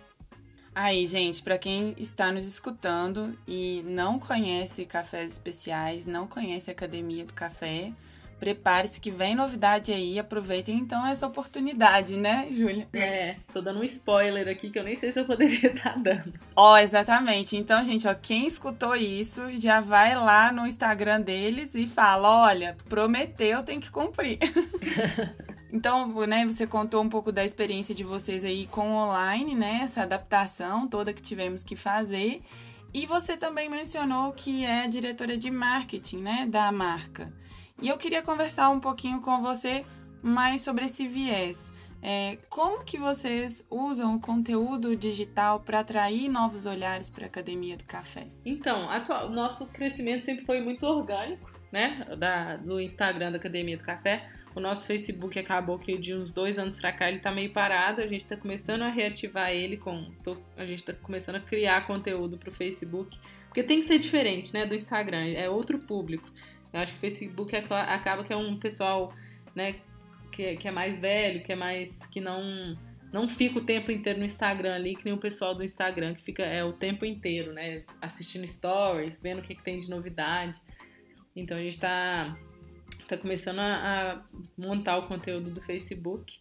Aí, 0.74 1.06
gente, 1.06 1.42
para 1.42 1.56
quem 1.56 1.94
está 1.96 2.30
nos 2.30 2.46
escutando 2.46 3.36
e 3.48 3.82
não 3.86 4.18
conhece 4.18 4.84
cafés 4.84 5.32
especiais, 5.32 6.06
não 6.06 6.26
conhece 6.26 6.68
a 6.68 6.74
Academia 6.74 7.24
do 7.24 7.32
Café, 7.32 7.94
Prepare-se 8.38 9.00
que 9.00 9.10
vem 9.10 9.34
novidade 9.34 9.92
aí, 9.92 10.18
aproveitem 10.18 10.76
então 10.76 11.06
essa 11.06 11.26
oportunidade, 11.26 12.16
né, 12.16 12.46
Júlia? 12.50 12.86
É, 12.92 13.36
tô 13.52 13.62
dando 13.62 13.80
um 13.80 13.84
spoiler 13.84 14.46
aqui 14.46 14.70
que 14.70 14.78
eu 14.78 14.84
nem 14.84 14.94
sei 14.94 15.10
se 15.10 15.20
eu 15.20 15.24
poderia 15.24 15.70
estar 15.70 15.94
tá 15.94 15.98
dando. 15.98 16.34
Ó, 16.54 16.74
oh, 16.74 16.76
exatamente. 16.76 17.56
Então, 17.56 17.82
gente, 17.82 18.06
ó, 18.06 18.14
quem 18.14 18.46
escutou 18.46 18.94
isso 18.94 19.42
já 19.56 19.80
vai 19.80 20.14
lá 20.14 20.52
no 20.52 20.66
Instagram 20.66 21.22
deles 21.22 21.74
e 21.74 21.86
fala: 21.86 22.46
olha, 22.46 22.76
prometeu, 22.88 23.62
tem 23.62 23.80
que 23.80 23.90
cumprir. 23.90 24.38
Então, 25.68 26.24
né, 26.26 26.46
você 26.46 26.66
contou 26.66 27.02
um 27.02 27.08
pouco 27.08 27.30
da 27.30 27.44
experiência 27.44 27.94
de 27.94 28.02
vocês 28.02 28.44
aí 28.44 28.66
com 28.66 28.94
online, 28.94 29.54
né? 29.54 29.80
Essa 29.82 30.02
adaptação 30.02 30.88
toda 30.88 31.12
que 31.12 31.20
tivemos 31.20 31.62
que 31.62 31.76
fazer. 31.76 32.40
E 32.94 33.04
você 33.04 33.36
também 33.36 33.68
mencionou 33.68 34.32
que 34.32 34.64
é 34.64 34.88
diretora 34.88 35.36
de 35.36 35.50
marketing, 35.50 36.18
né, 36.18 36.46
da 36.48 36.72
marca. 36.72 37.30
E 37.80 37.88
eu 37.88 37.98
queria 37.98 38.22
conversar 38.22 38.70
um 38.70 38.80
pouquinho 38.80 39.20
com 39.20 39.42
você 39.42 39.84
mais 40.22 40.62
sobre 40.62 40.86
esse 40.86 41.06
viés. 41.06 41.70
É, 42.02 42.38
como 42.48 42.84
que 42.84 42.98
vocês 42.98 43.66
usam 43.70 44.14
o 44.14 44.20
conteúdo 44.20 44.94
digital 44.96 45.60
para 45.60 45.80
atrair 45.80 46.28
novos 46.28 46.64
olhares 46.64 47.10
para 47.10 47.24
a 47.24 47.28
Academia 47.28 47.76
do 47.76 47.84
Café? 47.84 48.26
Então, 48.44 48.88
atual, 48.88 49.28
nosso 49.30 49.66
crescimento 49.66 50.24
sempre 50.24 50.44
foi 50.44 50.60
muito 50.60 50.86
orgânico, 50.86 51.50
né? 51.72 52.06
Da, 52.18 52.56
do 52.56 52.80
Instagram 52.80 53.32
da 53.32 53.38
Academia 53.38 53.76
do 53.76 53.84
Café. 53.84 54.28
O 54.54 54.60
nosso 54.60 54.86
Facebook 54.86 55.38
acabou 55.38 55.78
que 55.78 55.98
de 55.98 56.14
uns 56.14 56.32
dois 56.32 56.58
anos 56.58 56.80
para 56.80 56.90
cá 56.90 57.08
ele 57.08 57.18
está 57.18 57.30
meio 57.30 57.52
parado. 57.52 58.00
A 58.00 58.06
gente 58.06 58.22
está 58.22 58.36
começando 58.38 58.82
a 58.82 58.88
reativar 58.88 59.50
ele 59.50 59.76
com. 59.76 60.10
Tô, 60.24 60.38
a 60.56 60.64
gente 60.64 60.78
está 60.78 60.94
começando 60.94 61.36
a 61.36 61.40
criar 61.40 61.86
conteúdo 61.86 62.38
para 62.38 62.48
o 62.48 62.52
Facebook. 62.52 63.18
Porque 63.48 63.62
tem 63.62 63.80
que 63.80 63.86
ser 63.86 63.98
diferente, 63.98 64.54
né? 64.54 64.64
Do 64.64 64.74
Instagram. 64.74 65.26
É 65.34 65.50
outro 65.50 65.78
público. 65.78 66.30
Eu 66.72 66.80
acho 66.80 66.92
que 66.92 66.98
o 66.98 67.00
Facebook 67.00 67.54
acaba 67.54 68.24
que 68.24 68.32
é 68.32 68.36
um 68.36 68.58
pessoal, 68.58 69.12
né, 69.54 69.76
que, 70.32 70.56
que 70.56 70.68
é 70.68 70.70
mais 70.70 70.98
velho, 70.98 71.42
que 71.42 71.52
é 71.52 71.56
mais. 71.56 72.06
que 72.06 72.20
não 72.20 72.76
não 73.12 73.28
fica 73.28 73.58
o 73.58 73.64
tempo 73.64 73.90
inteiro 73.90 74.18
no 74.18 74.24
Instagram 74.24 74.74
ali, 74.74 74.94
que 74.94 75.04
nem 75.04 75.14
o 75.14 75.18
pessoal 75.18 75.54
do 75.54 75.64
Instagram, 75.64 76.14
que 76.14 76.22
fica 76.22 76.42
é, 76.42 76.62
o 76.64 76.72
tempo 76.72 77.04
inteiro, 77.04 77.52
né? 77.52 77.82
Assistindo 78.00 78.46
stories, 78.46 79.18
vendo 79.18 79.38
o 79.38 79.42
que, 79.42 79.54
que 79.54 79.62
tem 79.62 79.78
de 79.78 79.88
novidade. 79.88 80.60
Então 81.34 81.56
a 81.56 81.60
gente 81.60 81.78
tá, 81.78 82.36
tá 83.08 83.16
começando 83.16 83.60
a, 83.60 83.76
a, 84.12 84.22
montar 84.58 84.98
o 84.98 85.06
conteúdo 85.06 85.50
do 85.50 85.62
Facebook, 85.62 86.38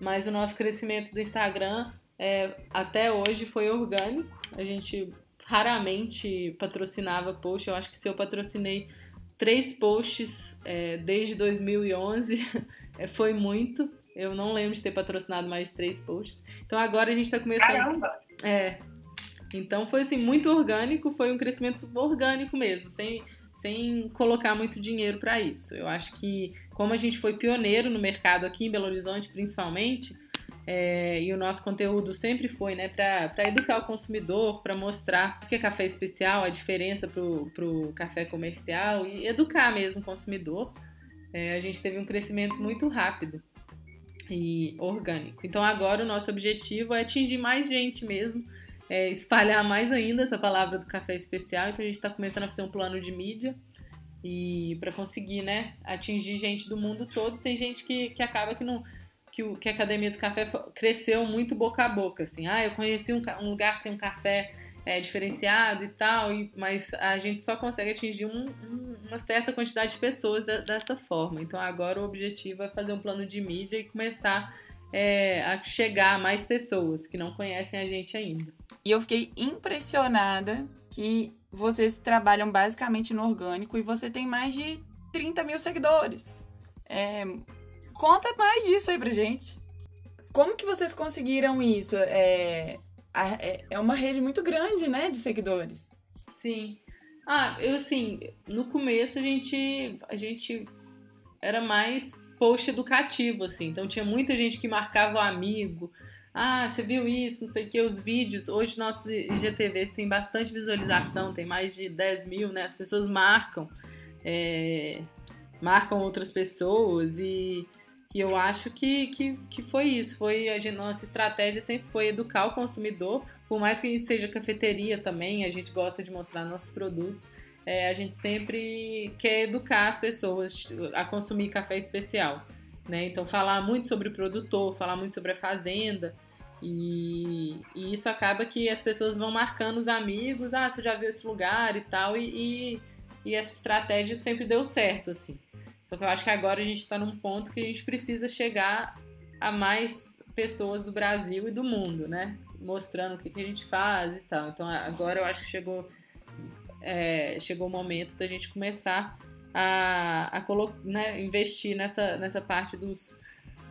mas 0.00 0.26
o 0.26 0.30
nosso 0.30 0.54
crescimento 0.54 1.12
do 1.12 1.20
Instagram 1.20 1.92
é, 2.18 2.56
até 2.70 3.12
hoje 3.12 3.46
foi 3.46 3.70
orgânico. 3.70 4.28
A 4.52 4.62
gente 4.62 5.12
raramente 5.44 6.54
patrocinava 6.58 7.32
post. 7.32 7.68
Eu 7.68 7.74
acho 7.74 7.90
que 7.90 7.96
se 7.96 8.08
eu 8.08 8.14
patrocinei 8.14 8.88
três 9.38 9.72
posts 9.72 10.58
é, 10.64 10.98
desde 10.98 11.36
2011 11.36 12.44
é, 12.98 13.06
foi 13.06 13.32
muito. 13.32 13.88
Eu 14.14 14.34
não 14.34 14.52
lembro 14.52 14.74
de 14.74 14.82
ter 14.82 14.90
patrocinado 14.90 15.48
mais 15.48 15.68
de 15.68 15.74
três 15.76 16.00
posts. 16.00 16.42
Então 16.66 16.78
agora 16.78 17.12
a 17.12 17.14
gente 17.14 17.26
está 17.26 17.38
começando. 17.38 18.00
Caramba! 18.00 18.20
É. 18.42 18.78
Então 19.54 19.86
foi 19.86 20.02
assim, 20.02 20.18
muito 20.18 20.50
orgânico, 20.50 21.12
foi 21.12 21.32
um 21.32 21.38
crescimento 21.38 21.88
orgânico 21.94 22.56
mesmo, 22.56 22.90
sem, 22.90 23.22
sem 23.54 24.08
colocar 24.10 24.54
muito 24.54 24.78
dinheiro 24.80 25.18
para 25.18 25.40
isso. 25.40 25.74
Eu 25.74 25.88
acho 25.88 26.18
que, 26.20 26.52
como 26.74 26.92
a 26.92 26.96
gente 26.96 27.18
foi 27.18 27.38
pioneiro 27.38 27.88
no 27.88 27.98
mercado 27.98 28.44
aqui 28.44 28.66
em 28.66 28.70
Belo 28.70 28.86
Horizonte, 28.86 29.30
principalmente, 29.30 30.14
é, 30.70 31.22
e 31.22 31.32
o 31.32 31.36
nosso 31.38 31.62
conteúdo 31.62 32.12
sempre 32.12 32.46
foi 32.46 32.74
né, 32.74 32.88
para 32.88 33.48
educar 33.48 33.78
o 33.78 33.86
consumidor, 33.86 34.62
para 34.62 34.76
mostrar 34.76 35.40
o 35.42 35.46
que 35.46 35.54
é 35.54 35.58
café 35.58 35.86
especial, 35.86 36.44
a 36.44 36.50
diferença 36.50 37.08
para 37.08 37.24
o 37.24 37.90
café 37.94 38.26
comercial 38.26 39.06
e 39.06 39.26
educar 39.26 39.72
mesmo 39.72 40.02
o 40.02 40.04
consumidor. 40.04 40.74
É, 41.32 41.56
a 41.56 41.60
gente 41.62 41.80
teve 41.80 41.98
um 41.98 42.04
crescimento 42.04 42.56
muito 42.56 42.86
rápido 42.86 43.42
e 44.28 44.76
orgânico. 44.78 45.46
Então 45.46 45.64
agora 45.64 46.04
o 46.04 46.06
nosso 46.06 46.30
objetivo 46.30 46.92
é 46.92 47.00
atingir 47.00 47.38
mais 47.38 47.66
gente 47.66 48.04
mesmo, 48.04 48.44
é, 48.90 49.08
espalhar 49.08 49.64
mais 49.64 49.90
ainda 49.90 50.24
essa 50.24 50.36
palavra 50.36 50.78
do 50.78 50.84
café 50.84 51.16
especial. 51.16 51.70
Então 51.70 51.82
a 51.82 51.86
gente 51.86 51.94
está 51.96 52.10
começando 52.10 52.42
a 52.42 52.48
fazer 52.48 52.60
um 52.60 52.70
plano 52.70 53.00
de 53.00 53.10
mídia 53.10 53.56
e 54.22 54.76
para 54.80 54.92
conseguir 54.92 55.40
né, 55.40 55.76
atingir 55.82 56.36
gente 56.36 56.68
do 56.68 56.76
mundo 56.76 57.06
todo. 57.06 57.38
Tem 57.38 57.56
gente 57.56 57.86
que, 57.86 58.10
que 58.10 58.22
acaba 58.22 58.54
que 58.54 58.62
não 58.62 58.84
que, 59.38 59.42
o, 59.44 59.56
que 59.56 59.68
a 59.68 59.72
Academia 59.72 60.10
do 60.10 60.18
Café 60.18 60.50
cresceu 60.74 61.24
muito 61.24 61.54
boca 61.54 61.84
a 61.84 61.88
boca, 61.88 62.24
assim. 62.24 62.48
Ah, 62.48 62.64
eu 62.64 62.72
conheci 62.72 63.12
um, 63.12 63.22
um 63.40 63.50
lugar 63.50 63.76
que 63.76 63.84
tem 63.84 63.92
um 63.92 63.96
café 63.96 64.52
é, 64.84 65.00
diferenciado 65.00 65.84
e 65.84 65.88
tal, 65.88 66.32
e, 66.32 66.50
mas 66.56 66.92
a 66.94 67.18
gente 67.18 67.44
só 67.44 67.56
consegue 67.56 67.90
atingir 67.90 68.26
um, 68.26 68.46
um, 68.46 68.96
uma 69.06 69.20
certa 69.20 69.52
quantidade 69.52 69.92
de 69.92 69.98
pessoas 69.98 70.44
de, 70.44 70.62
dessa 70.62 70.96
forma. 70.96 71.40
Então 71.40 71.60
agora 71.60 72.00
o 72.00 72.04
objetivo 72.04 72.64
é 72.64 72.68
fazer 72.68 72.92
um 72.92 72.98
plano 72.98 73.24
de 73.24 73.40
mídia 73.40 73.78
e 73.78 73.84
começar 73.84 74.52
é, 74.92 75.40
a 75.44 75.62
chegar 75.62 76.16
a 76.16 76.18
mais 76.18 76.44
pessoas 76.44 77.06
que 77.06 77.16
não 77.16 77.32
conhecem 77.34 77.78
a 77.78 77.86
gente 77.86 78.16
ainda. 78.16 78.52
E 78.84 78.90
eu 78.90 79.00
fiquei 79.00 79.30
impressionada 79.36 80.66
que 80.90 81.32
vocês 81.52 81.96
trabalham 81.96 82.50
basicamente 82.50 83.14
no 83.14 83.22
orgânico 83.28 83.78
e 83.78 83.82
você 83.82 84.10
tem 84.10 84.26
mais 84.26 84.52
de 84.52 84.80
30 85.12 85.44
mil 85.44 85.60
seguidores. 85.60 86.44
É 86.88 87.24
Conta 87.98 88.32
mais 88.38 88.64
disso 88.64 88.92
aí 88.92 88.98
pra 88.98 89.10
gente. 89.10 89.58
Como 90.32 90.54
que 90.56 90.64
vocês 90.64 90.94
conseguiram 90.94 91.60
isso? 91.60 91.96
É, 91.96 92.78
é, 93.12 93.64
é 93.68 93.78
uma 93.78 93.94
rede 93.94 94.20
muito 94.20 94.40
grande, 94.40 94.88
né, 94.88 95.10
de 95.10 95.16
seguidores. 95.16 95.90
Sim. 96.28 96.78
Ah, 97.26 97.58
eu 97.60 97.74
assim, 97.74 98.20
no 98.46 98.66
começo 98.66 99.18
a 99.18 99.22
gente, 99.22 99.98
a 100.08 100.14
gente 100.14 100.64
era 101.42 101.60
mais 101.60 102.24
post 102.38 102.70
educativo, 102.70 103.44
assim. 103.44 103.66
Então 103.66 103.88
tinha 103.88 104.04
muita 104.04 104.36
gente 104.36 104.60
que 104.60 104.68
marcava 104.68 105.18
o 105.18 105.20
amigo. 105.20 105.90
Ah, 106.32 106.70
você 106.70 106.84
viu 106.84 107.08
isso, 107.08 107.44
não 107.44 107.52
sei 107.52 107.66
o 107.66 107.68
que, 107.68 107.82
os 107.82 107.98
vídeos. 107.98 108.48
Hoje 108.48 108.78
nossos 108.78 109.06
IGTVs 109.06 109.90
tem 109.90 110.08
bastante 110.08 110.52
visualização, 110.52 111.34
tem 111.34 111.44
mais 111.44 111.74
de 111.74 111.88
10 111.88 112.26
mil, 112.26 112.52
né? 112.52 112.62
As 112.62 112.76
pessoas 112.76 113.08
marcam, 113.08 113.68
é, 114.24 115.02
marcam 115.60 115.98
outras 115.98 116.30
pessoas 116.30 117.18
e, 117.18 117.66
e 118.14 118.20
eu 118.20 118.36
acho 118.36 118.70
que, 118.70 119.08
que, 119.08 119.36
que 119.50 119.62
foi 119.62 119.84
isso. 119.84 120.16
Foi 120.16 120.48
a 120.48 120.72
nossa 120.72 121.04
estratégia 121.04 121.60
sempre 121.60 121.90
foi 121.90 122.08
educar 122.08 122.46
o 122.46 122.54
consumidor, 122.54 123.24
por 123.48 123.58
mais 123.60 123.80
que 123.80 123.86
a 123.86 123.90
gente 123.90 124.04
seja 124.04 124.28
cafeteria 124.28 124.98
também, 124.98 125.44
a 125.44 125.50
gente 125.50 125.70
gosta 125.70 126.02
de 126.02 126.10
mostrar 126.10 126.44
nossos 126.44 126.70
produtos 126.70 127.30
é, 127.68 127.90
a 127.90 127.92
gente 127.92 128.16
sempre 128.16 129.14
quer 129.18 129.42
educar 129.42 129.88
as 129.88 129.98
pessoas 129.98 130.72
a 130.94 131.04
consumir 131.04 131.50
café 131.50 131.76
especial. 131.76 132.42
Né? 132.88 133.04
Então, 133.04 133.26
falar 133.26 133.60
muito 133.60 133.86
sobre 133.86 134.08
o 134.08 134.10
produtor, 134.10 134.74
falar 134.74 134.96
muito 134.96 135.12
sobre 135.12 135.32
a 135.32 135.36
fazenda. 135.36 136.14
E, 136.62 137.60
e, 137.76 137.92
isso 137.92 138.08
acaba 138.08 138.46
que 138.46 138.70
as 138.70 138.80
pessoas 138.80 139.18
vão 139.18 139.30
marcando 139.30 139.76
os 139.76 139.86
amigos, 139.86 140.54
ah, 140.54 140.70
você 140.70 140.82
já 140.82 140.94
viu 140.94 141.10
esse 141.10 141.26
lugar 141.26 141.76
e 141.76 141.82
tal, 141.82 142.16
e, 142.16 142.24
e, 142.24 142.82
e 143.22 143.34
essa 143.34 143.52
estratégia 143.52 144.16
sempre 144.16 144.46
deu 144.46 144.64
certo, 144.64 145.10
assim. 145.10 145.38
Só 145.88 145.96
que 145.96 146.04
eu 146.04 146.08
acho 146.08 146.22
que 146.22 146.30
agora 146.30 146.60
a 146.60 146.64
gente 146.64 146.80
está 146.80 146.98
num 146.98 147.16
ponto 147.16 147.52
que 147.52 147.60
a 147.60 147.64
gente 147.64 147.82
precisa 147.82 148.28
chegar 148.28 148.94
a 149.40 149.50
mais 149.50 150.14
pessoas 150.34 150.84
do 150.84 150.92
Brasil 150.92 151.48
e 151.48 151.50
do 151.50 151.64
mundo, 151.64 152.06
né? 152.06 152.36
Mostrando 152.60 153.14
o 153.14 153.18
que, 153.18 153.30
que 153.30 153.40
a 153.40 153.44
gente 153.44 153.64
faz 153.64 154.16
e 154.16 154.20
tal. 154.20 154.50
Então 154.50 154.68
agora 154.68 155.20
eu 155.20 155.24
acho 155.24 155.40
que 155.40 155.50
chegou 155.50 155.88
é, 156.80 157.38
chegou 157.40 157.66
o 157.66 157.70
momento 157.70 158.14
da 158.16 158.26
gente 158.26 158.48
começar 158.50 159.18
a, 159.52 160.38
a 160.38 160.44
né, 160.84 161.20
investir 161.22 161.76
nessa, 161.76 162.16
nessa 162.18 162.40
parte 162.40 162.76
dos 162.76 163.16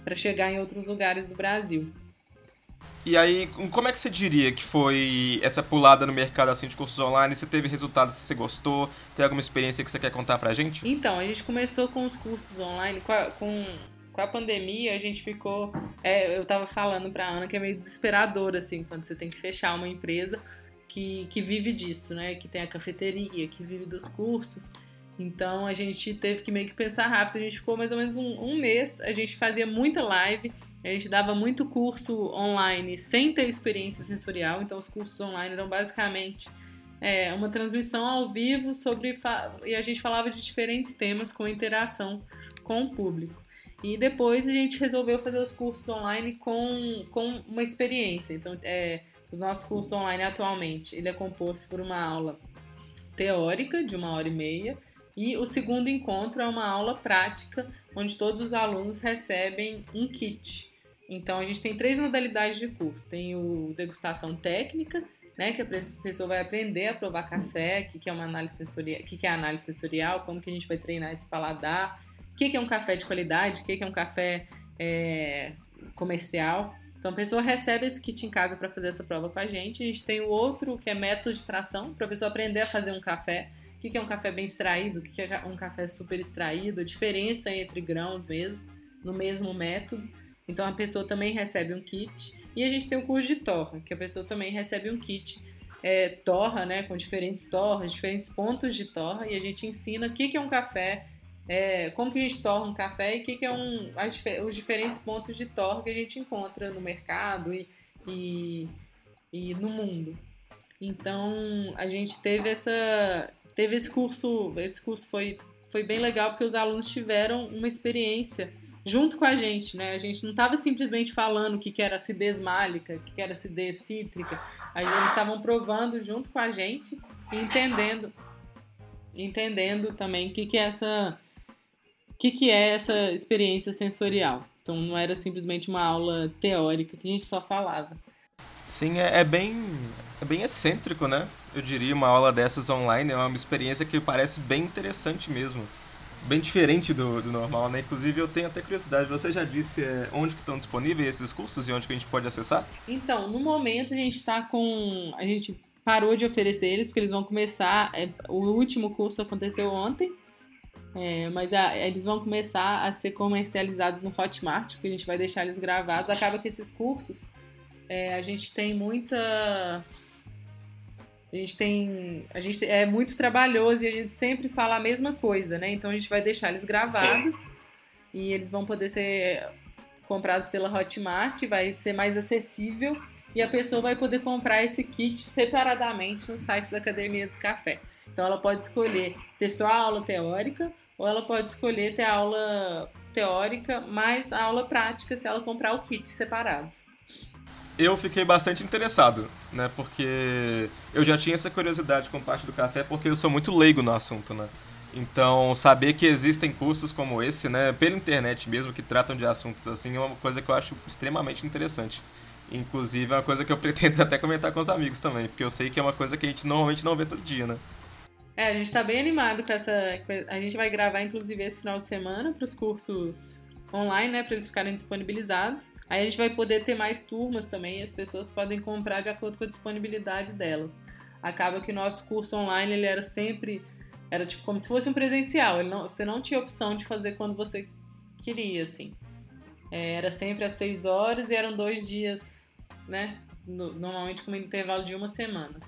para 0.04 0.16
chegar 0.16 0.52
em 0.52 0.60
outros 0.60 0.88
lugares 0.88 1.28
do 1.28 1.36
Brasil. 1.36 1.92
E 3.06 3.16
aí, 3.16 3.48
como 3.72 3.88
é 3.88 3.92
que 3.94 4.00
você 4.00 4.10
diria 4.10 4.52
que 4.52 4.62
foi 4.62 5.40
essa 5.42 5.64
pulada 5.64 6.06
no 6.06 6.12
mercado 6.12 6.50
assim 6.50 6.68
de 6.68 6.76
cursos 6.76 7.00
online? 7.00 7.34
Você 7.34 7.46
teve 7.46 7.68
resultados 7.68 8.16
que 8.16 8.20
você 8.20 8.36
gostou? 8.36 8.90
Tem 9.16 9.24
alguma 9.24 9.40
experiência 9.40 9.82
que 9.84 9.90
você 9.90 9.98
quer 9.98 10.12
contar 10.12 10.38
pra 10.38 10.54
gente? 10.54 10.86
Então, 10.88 11.18
a 11.18 11.24
gente 11.24 11.42
começou 11.44 11.88
com 11.88 12.06
os 12.06 12.16
cursos 12.18 12.60
online, 12.60 13.00
com 13.00 13.14
a, 13.14 13.32
com, 13.32 13.66
com 14.12 14.22
a 14.22 14.28
pandemia, 14.28 14.94
a 14.94 14.98
gente 14.98 15.24
ficou. 15.24 15.72
É, 16.04 16.38
eu 16.38 16.46
tava 16.46 16.68
falando 16.68 17.10
pra 17.10 17.30
Ana 17.30 17.48
que 17.48 17.56
é 17.56 17.60
meio 17.60 17.80
desesperador, 17.80 18.58
assim, 18.58 18.84
quando 18.84 19.06
você 19.06 19.16
tem 19.16 19.30
que 19.30 19.40
fechar 19.40 19.74
uma 19.74 19.88
empresa 19.88 20.38
que, 20.88 21.28
que 21.30 21.42
vive 21.42 21.72
disso, 21.72 22.14
né? 22.14 22.36
Que 22.36 22.48
tem 22.48 22.62
a 22.62 22.68
cafeteria, 22.68 23.48
que 23.48 23.64
vive 23.64 23.86
dos 23.86 24.08
cursos. 24.10 24.70
Então 25.20 25.66
a 25.66 25.74
gente 25.74 26.14
teve 26.14 26.42
que 26.42 26.52
meio 26.52 26.68
que 26.68 26.74
pensar 26.74 27.08
rápido. 27.08 27.38
A 27.38 27.46
gente 27.46 27.60
ficou 27.60 27.78
mais 27.78 27.92
ou 27.92 27.98
menos 27.98 28.16
um, 28.16 28.40
um 28.40 28.58
mês. 28.58 29.02
A 29.02 29.12
gente 29.14 29.38
fazia 29.38 29.66
muita 29.66 30.02
live, 30.02 30.52
a 30.84 30.88
gente 30.88 31.10
dava 31.10 31.34
muito 31.34 31.66
curso 31.66 32.32
online 32.34 32.98
sem 32.98 33.34
ter 33.34 33.48
experiência 33.48 34.04
sensorial. 34.04 34.62
Então 34.62 34.78
os 34.78 34.88
cursos 34.88 35.20
online 35.20 35.54
eram 35.54 35.68
basicamente 35.68 36.48
é, 37.02 37.34
uma 37.34 37.50
transmissão 37.50 38.06
ao 38.06 38.30
vivo 38.30 38.76
sobre 38.76 39.20
e 39.66 39.76
a 39.76 39.82
gente 39.82 40.02
falava 40.02 40.30
de 40.30 40.42
diferentes 40.42 40.94
temas 40.94 41.32
com 41.32 41.48
interação 41.48 42.22
com 42.64 42.84
o 42.84 42.90
público. 42.92 43.44
E 43.84 43.98
depois 43.98 44.48
a 44.48 44.52
gente 44.52 44.80
resolveu 44.80 45.20
fazer 45.20 45.40
os 45.40 45.52
cursos 45.52 45.88
online 45.88 46.34
com, 46.34 47.06
com 47.12 47.42
uma 47.48 47.62
experiência. 47.62 48.34
Então, 48.34 48.58
é, 48.64 49.02
o 49.32 49.36
nosso 49.36 49.68
curso 49.68 49.96
online 49.96 50.24
atualmente, 50.24 50.96
ele 50.96 51.08
é 51.08 51.14
composto 51.14 51.68
por 51.68 51.80
uma 51.80 52.00
aula 52.00 52.40
teórica 53.16 53.84
de 53.84 53.96
uma 53.96 54.12
hora 54.12 54.28
e 54.28 54.32
meia 54.32 54.78
e 55.16 55.36
o 55.36 55.46
segundo 55.46 55.90
encontro 55.90 56.42
é 56.42 56.48
uma 56.48 56.66
aula 56.66 56.96
prática 56.96 57.68
onde 57.98 58.16
todos 58.16 58.40
os 58.40 58.54
alunos 58.54 59.02
recebem 59.02 59.84
um 59.92 60.08
kit. 60.08 60.72
Então 61.10 61.40
a 61.40 61.46
gente 61.46 61.60
tem 61.60 61.76
três 61.76 61.98
modalidades 61.98 62.60
de 62.60 62.68
curso. 62.68 63.10
Tem 63.10 63.36
o 63.36 63.74
degustação 63.76 64.36
técnica, 64.36 65.04
né, 65.36 65.52
que 65.52 65.64
a 65.64 65.66
pessoa 66.04 66.30
vai 66.30 66.40
aprender 66.40 66.90
a 66.90 66.94
provar 66.94 67.24
café, 67.24 67.90
o 67.94 68.00
que, 68.00 68.08
é 68.08 68.14
uma 68.14 68.26
análise 68.26 68.56
sensorial, 68.56 69.02
que, 69.02 69.18
que 69.18 69.26
é 69.26 69.32
análise 69.32 69.66
sensorial, 69.66 70.22
como 70.22 70.40
que 70.40 70.50
a 70.50 70.54
gente 70.54 70.68
vai 70.68 70.78
treinar 70.78 71.12
esse 71.12 71.26
paladar, 71.26 72.00
o 72.34 72.36
que, 72.36 72.52
que 72.52 72.58
é 72.58 72.60
um 72.60 72.68
café 72.68 72.96
de 72.96 73.04
qualidade, 73.04 73.62
o 73.62 73.66
que, 73.66 73.78
que 73.78 73.84
é 73.84 73.88
um 73.88 73.92
café 73.92 74.46
é, 74.78 75.54
comercial. 75.96 76.76
Então 77.00 77.10
a 77.10 77.16
pessoa 77.16 77.42
recebe 77.42 77.88
esse 77.88 78.00
kit 78.00 78.24
em 78.28 78.30
casa 78.30 78.56
para 78.56 78.70
fazer 78.70 78.90
essa 78.90 79.04
prova 79.04 79.28
com 79.28 79.40
a 79.40 79.48
gente. 79.48 79.82
A 79.82 79.88
gente 79.88 80.06
tem 80.06 80.22
o 80.22 80.30
outro 80.30 80.78
que 80.78 80.88
é 80.88 80.94
método 80.94 81.34
de 81.34 81.40
extração, 81.40 81.96
para 81.96 82.06
a 82.06 82.10
pessoa 82.10 82.30
aprender 82.30 82.62
a 82.62 82.66
fazer 82.68 82.92
um 82.92 83.02
café. 83.02 83.50
O 83.78 83.80
que 83.80 83.98
é 83.98 84.02
um 84.02 84.08
café 84.08 84.32
bem 84.32 84.46
extraído, 84.46 85.00
o 85.00 85.02
que 85.02 85.22
é 85.22 85.46
um 85.46 85.56
café 85.56 85.88
super 85.88 86.20
extraído, 86.20 86.82
a 86.82 86.84
diferença 86.84 87.50
entre 87.52 87.80
grãos 87.80 88.26
mesmo, 88.28 88.60
no 89.04 89.14
mesmo 89.14 89.54
método. 89.54 90.08
Então 90.48 90.68
a 90.68 90.72
pessoa 90.72 91.08
também 91.08 91.34
recebe 91.34 91.74
um 91.74 91.82
kit. 91.82 92.34
E 92.56 92.64
a 92.64 92.68
gente 92.68 92.90
tem 92.90 92.98
o 92.98 93.06
curso 93.06 93.28
de 93.28 93.36
torra, 93.36 93.80
que 93.82 93.94
a 93.94 93.98
pessoa 93.98 94.26
também 94.26 94.52
recebe 94.52 94.90
um 94.90 95.00
kit 95.00 95.40
é, 95.84 96.10
torra, 96.10 96.66
né, 96.66 96.84
com 96.84 96.98
diferentes 96.98 97.48
torras, 97.48 97.94
diferentes 97.94 98.28
pontos 98.30 98.76
de 98.76 98.86
torra, 98.86 99.28
e 99.28 99.36
a 99.36 99.40
gente 99.40 99.68
ensina 99.68 100.08
o 100.08 100.14
que 100.14 100.36
é 100.36 100.40
um 100.40 100.50
café 100.50 101.06
é, 101.48 101.92
como 101.92 102.12
que 102.12 102.20
a 102.20 102.22
gente 102.22 102.42
torna 102.42 102.66
um 102.66 102.74
café 102.74 103.16
e 103.16 103.22
o 103.22 103.24
que, 103.24 103.38
que 103.38 103.46
é 103.46 103.52
um, 103.52 103.92
as, 103.96 104.22
os 104.46 104.54
diferentes 104.54 105.00
pontos 105.00 105.38
de 105.38 105.46
torre 105.46 105.84
que 105.84 105.90
a 105.90 105.94
gente 105.94 106.20
encontra 106.20 106.72
no 106.72 106.82
mercado 106.82 107.54
e, 107.54 107.70
e, 108.06 108.68
e, 109.32 109.54
no 109.54 109.70
mundo. 109.70 110.18
Então 110.82 111.74
a 111.78 111.88
gente 111.88 112.20
teve 112.22 112.50
essa 112.50 113.32
teve 113.58 113.76
esse 113.76 113.90
curso, 113.90 114.54
esse 114.58 114.80
curso 114.80 115.08
foi, 115.08 115.40
foi 115.72 115.82
bem 115.82 116.00
legal 116.00 116.30
porque 116.30 116.44
os 116.44 116.54
alunos 116.54 116.88
tiveram 116.88 117.48
uma 117.48 117.68
experiência 117.68 118.54
junto 118.86 119.18
com 119.18 119.26
a 119.26 119.36
gente, 119.36 119.76
né? 119.76 119.96
A 119.96 119.98
gente 119.98 120.22
não 120.24 120.30
estava 120.30 120.56
simplesmente 120.58 121.12
falando 121.12 121.56
o 121.56 121.60
que, 121.60 121.72
que 121.72 121.82
era 121.82 121.96
acidez 121.96 122.40
málica, 122.40 122.96
o 122.96 123.00
que, 123.00 123.14
que 123.14 123.22
era 123.22 123.32
acidez 123.32 123.78
cítrica. 123.78 124.40
Eles 124.76 125.10
estavam 125.10 125.42
provando 125.42 126.00
junto 126.04 126.30
com 126.30 126.38
a 126.38 126.52
gente 126.52 126.96
e 127.34 127.36
entendendo 127.36 128.14
entendendo 129.16 129.92
também 129.94 130.30
o 130.30 130.34
que, 130.34 130.46
que 130.46 130.56
é 130.56 130.62
essa 130.62 131.20
que, 132.20 132.30
que 132.30 132.52
é 132.52 132.76
essa 132.76 133.12
experiência 133.12 133.74
sensorial. 133.74 134.46
Então 134.62 134.76
não 134.76 134.96
era 134.96 135.16
simplesmente 135.16 135.68
uma 135.68 135.82
aula 135.82 136.32
teórica 136.40 136.96
que 136.96 137.08
a 137.08 137.12
gente 137.12 137.26
só 137.26 137.42
falava. 137.42 137.98
Sim, 138.68 139.00
é, 139.00 139.22
é, 139.22 139.24
bem, 139.24 139.56
é 140.22 140.26
bem 140.26 140.44
excêntrico, 140.44 141.08
né? 141.08 141.28
Eu 141.58 141.64
diria, 141.64 141.96
uma 141.96 142.08
aula 142.08 142.32
dessas 142.32 142.70
online 142.70 143.12
é 143.12 143.16
uma 143.16 143.36
experiência 143.36 143.84
que 143.84 144.00
parece 144.00 144.40
bem 144.42 144.62
interessante 144.62 145.32
mesmo. 145.32 145.66
Bem 146.28 146.40
diferente 146.40 146.94
do, 146.94 147.20
do 147.20 147.32
normal, 147.32 147.68
né? 147.68 147.80
Inclusive 147.80 148.22
eu 148.22 148.28
tenho 148.28 148.46
até 148.46 148.62
curiosidade, 148.62 149.10
você 149.10 149.32
já 149.32 149.44
disse 149.44 149.84
é, 149.84 150.08
onde 150.14 150.36
que 150.36 150.42
estão 150.42 150.56
disponíveis 150.56 151.08
esses 151.08 151.34
cursos 151.34 151.68
e 151.68 151.72
onde 151.72 151.88
que 151.88 151.94
a 151.94 151.96
gente 151.96 152.06
pode 152.06 152.28
acessar? 152.28 152.64
Então, 152.88 153.28
no 153.28 153.40
momento 153.40 153.92
a 153.92 153.98
gente 153.98 154.18
está 154.18 154.44
com... 154.44 155.12
A 155.18 155.24
gente 155.24 155.60
parou 155.84 156.16
de 156.16 156.26
oferecer 156.26 156.68
eles, 156.68 156.90
porque 156.90 157.00
eles 157.00 157.10
vão 157.10 157.24
começar... 157.24 157.90
É, 157.96 158.10
o 158.30 158.52
último 158.52 158.94
curso 158.94 159.20
aconteceu 159.24 159.74
ontem, 159.74 160.14
é, 160.94 161.28
mas 161.32 161.52
a, 161.54 161.76
eles 161.76 162.04
vão 162.04 162.20
começar 162.20 162.86
a 162.86 162.94
ser 162.94 163.14
comercializados 163.14 164.04
no 164.04 164.14
Hotmart, 164.16 164.74
porque 164.74 164.90
a 164.90 164.92
gente 164.92 165.08
vai 165.08 165.18
deixar 165.18 165.44
eles 165.44 165.58
gravados. 165.58 166.08
Acaba 166.12 166.38
que 166.38 166.50
esses 166.50 166.70
cursos, 166.70 167.32
é, 167.90 168.14
a 168.14 168.22
gente 168.22 168.54
tem 168.54 168.76
muita. 168.76 169.84
A 171.32 171.36
gente 171.36 171.58
tem. 171.58 172.26
A 172.34 172.40
gente 172.40 172.66
é 172.66 172.86
muito 172.86 173.18
trabalhoso 173.18 173.84
e 173.84 173.88
a 173.88 173.92
gente 173.92 174.14
sempre 174.14 174.48
fala 174.48 174.78
a 174.78 174.80
mesma 174.80 175.14
coisa, 175.14 175.58
né? 175.58 175.72
Então 175.72 175.90
a 175.90 175.94
gente 175.94 176.10
vai 176.10 176.22
deixar 176.22 176.50
eles 176.50 176.64
gravados 176.64 177.36
Sim. 177.36 177.44
e 178.14 178.34
eles 178.34 178.50
vão 178.50 178.66
poder 178.66 178.90
ser 178.90 179.46
comprados 180.08 180.48
pela 180.48 180.72
Hotmart, 180.72 181.44
vai 181.48 181.74
ser 181.74 181.94
mais 181.94 182.16
acessível 182.16 182.96
e 183.36 183.42
a 183.42 183.48
pessoa 183.48 183.82
vai 183.82 183.96
poder 183.96 184.20
comprar 184.20 184.64
esse 184.64 184.84
kit 184.84 185.22
separadamente 185.22 186.32
no 186.32 186.40
site 186.40 186.72
da 186.72 186.78
Academia 186.78 187.28
do 187.28 187.38
Café. 187.38 187.80
Então 188.08 188.26
ela 188.26 188.38
pode 188.38 188.64
escolher 188.64 189.16
ter 189.38 189.50
só 189.50 189.68
a 189.68 189.76
aula 189.76 190.02
teórica 190.02 190.72
ou 190.98 191.06
ela 191.06 191.22
pode 191.24 191.50
escolher 191.50 191.94
ter 191.94 192.06
aula 192.06 192.90
teórica 193.14 193.82
mais 193.82 194.32
a 194.32 194.44
aula 194.44 194.66
prática 194.66 195.16
se 195.16 195.28
ela 195.28 195.42
comprar 195.42 195.74
o 195.74 195.84
kit 195.84 196.10
separado. 196.10 196.72
Eu 197.78 197.96
fiquei 197.96 198.26
bastante 198.26 198.64
interessado, 198.64 199.30
né? 199.54 199.70
Porque 199.76 200.68
eu 200.94 201.04
já 201.04 201.18
tinha 201.18 201.36
essa 201.36 201.50
curiosidade 201.50 202.10
com 202.10 202.20
parte 202.20 202.46
do 202.46 202.52
café, 202.52 202.84
porque 202.84 203.08
eu 203.08 203.16
sou 203.16 203.30
muito 203.30 203.56
leigo 203.56 203.84
no 203.84 203.92
assunto, 203.92 204.34
né? 204.34 204.48
Então, 204.94 205.54
saber 205.54 205.94
que 205.94 206.08
existem 206.08 206.52
cursos 206.52 206.92
como 206.92 207.22
esse, 207.22 207.48
né, 207.48 207.72
pela 207.72 207.96
internet 207.96 208.50
mesmo, 208.50 208.74
que 208.74 208.82
tratam 208.82 209.16
de 209.16 209.26
assuntos 209.28 209.68
assim, 209.68 209.96
é 209.96 210.00
uma 210.00 210.16
coisa 210.16 210.42
que 210.42 210.50
eu 210.50 210.56
acho 210.56 210.76
extremamente 210.88 211.46
interessante. 211.46 212.02
Inclusive, 212.52 213.14
é 213.14 213.18
uma 213.18 213.24
coisa 213.24 213.46
que 213.46 213.52
eu 213.52 213.58
pretendo 213.58 214.02
até 214.02 214.18
comentar 214.18 214.52
com 214.52 214.60
os 214.60 214.70
amigos 214.70 215.00
também, 215.00 215.28
porque 215.28 215.44
eu 215.44 215.52
sei 215.52 215.70
que 215.70 215.80
é 215.80 215.84
uma 215.84 215.94
coisa 215.94 216.18
que 216.18 216.26
a 216.26 216.30
gente 216.30 216.48
normalmente 216.48 216.84
não 216.84 216.96
vê 216.96 217.06
todo 217.06 217.22
dia, 217.22 217.46
né? 217.46 217.58
É, 218.36 218.48
a 218.50 218.54
gente 218.54 218.72
tá 218.72 218.84
bem 218.84 219.00
animado 219.00 219.44
com 219.44 219.52
essa. 219.52 219.72
A 220.28 220.40
gente 220.40 220.56
vai 220.56 220.70
gravar, 220.70 221.02
inclusive, 221.02 221.44
esse 221.44 221.60
final 221.60 221.80
de 221.80 221.88
semana 221.88 222.34
para 222.34 222.46
os 222.46 222.54
cursos 222.54 223.37
online, 223.74 224.12
né? 224.12 224.24
Para 224.24 224.36
eles 224.36 224.48
ficarem 224.48 224.74
disponibilizados. 224.74 225.70
Aí 225.90 226.02
a 226.02 226.04
gente 226.06 226.18
vai 226.18 226.30
poder 226.30 226.66
ter 226.66 226.76
mais 226.76 227.02
turmas 227.02 227.46
também 227.46 227.82
as 227.82 227.92
pessoas 227.92 228.30
podem 228.30 228.60
comprar 228.60 229.02
de 229.02 229.10
acordo 229.10 229.38
com 229.38 229.44
a 229.46 229.48
disponibilidade 229.48 230.34
delas. 230.34 230.72
Acaba 231.22 231.62
que 231.62 231.72
o 231.72 231.76
nosso 231.76 232.04
curso 232.06 232.36
online 232.36 232.74
ele 232.74 232.86
era 232.86 233.02
sempre. 233.02 233.62
Era 234.10 234.26
tipo 234.26 234.44
como 234.44 234.60
se 234.60 234.68
fosse 234.68 234.88
um 234.88 234.94
presencial. 234.94 235.64
Não, 235.64 235.84
você 235.84 236.06
não 236.06 236.22
tinha 236.22 236.40
opção 236.40 236.76
de 236.78 236.86
fazer 236.86 237.14
quando 237.14 237.36
você 237.36 237.68
queria, 238.18 238.64
assim. 238.64 238.92
É, 239.72 239.96
era 239.96 240.12
sempre 240.12 240.46
às 240.46 240.54
seis 240.54 240.86
horas 240.86 241.30
e 241.30 241.36
eram 241.36 241.56
dois 241.56 241.88
dias, 241.88 242.50
né? 242.88 243.18
No, 243.46 243.74
normalmente 243.74 244.24
com 244.24 244.32
um 244.32 244.36
intervalo 244.36 244.86
de 244.86 244.96
uma 244.96 245.08
semana. 245.08 245.60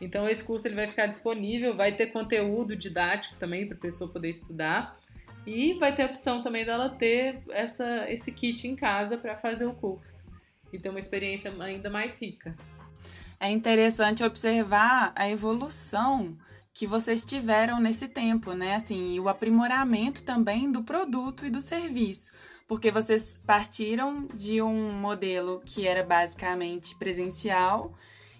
Então 0.00 0.28
esse 0.28 0.44
curso 0.44 0.66
ele 0.66 0.74
vai 0.74 0.86
ficar 0.86 1.06
disponível, 1.06 1.76
vai 1.76 1.96
ter 1.96 2.08
conteúdo 2.08 2.76
didático 2.76 3.36
também 3.36 3.66
para 3.66 3.76
a 3.76 3.80
pessoa 3.80 4.10
poder 4.10 4.30
estudar 4.30 4.98
e 5.46 5.74
vai 5.74 5.94
ter 5.94 6.02
a 6.02 6.06
opção 6.06 6.42
também 6.42 6.64
dela 6.64 6.90
ter 6.90 7.40
essa, 7.50 8.10
esse 8.10 8.32
kit 8.32 8.66
em 8.66 8.74
casa 8.74 9.16
para 9.16 9.36
fazer 9.36 9.64
o 9.64 9.74
curso 9.74 10.26
e 10.72 10.78
ter 10.78 10.88
uma 10.88 10.98
experiência 10.98 11.54
ainda 11.60 11.88
mais 11.88 12.20
rica. 12.20 12.56
É 13.38 13.50
interessante 13.50 14.24
observar 14.24 15.12
a 15.14 15.30
evolução 15.30 16.34
que 16.74 16.86
vocês 16.86 17.24
tiveram 17.24 17.80
nesse 17.80 18.08
tempo, 18.08 18.52
né? 18.52 18.74
Assim, 18.74 19.14
e 19.14 19.20
o 19.20 19.28
aprimoramento 19.28 20.24
também 20.24 20.70
do 20.70 20.82
produto 20.82 21.46
e 21.46 21.50
do 21.50 21.60
serviço, 21.60 22.32
porque 22.66 22.90
vocês 22.90 23.38
partiram 23.46 24.26
de 24.34 24.60
um 24.60 24.92
modelo 24.92 25.62
que 25.64 25.86
era 25.86 26.02
basicamente 26.02 26.94
presencial 26.96 27.94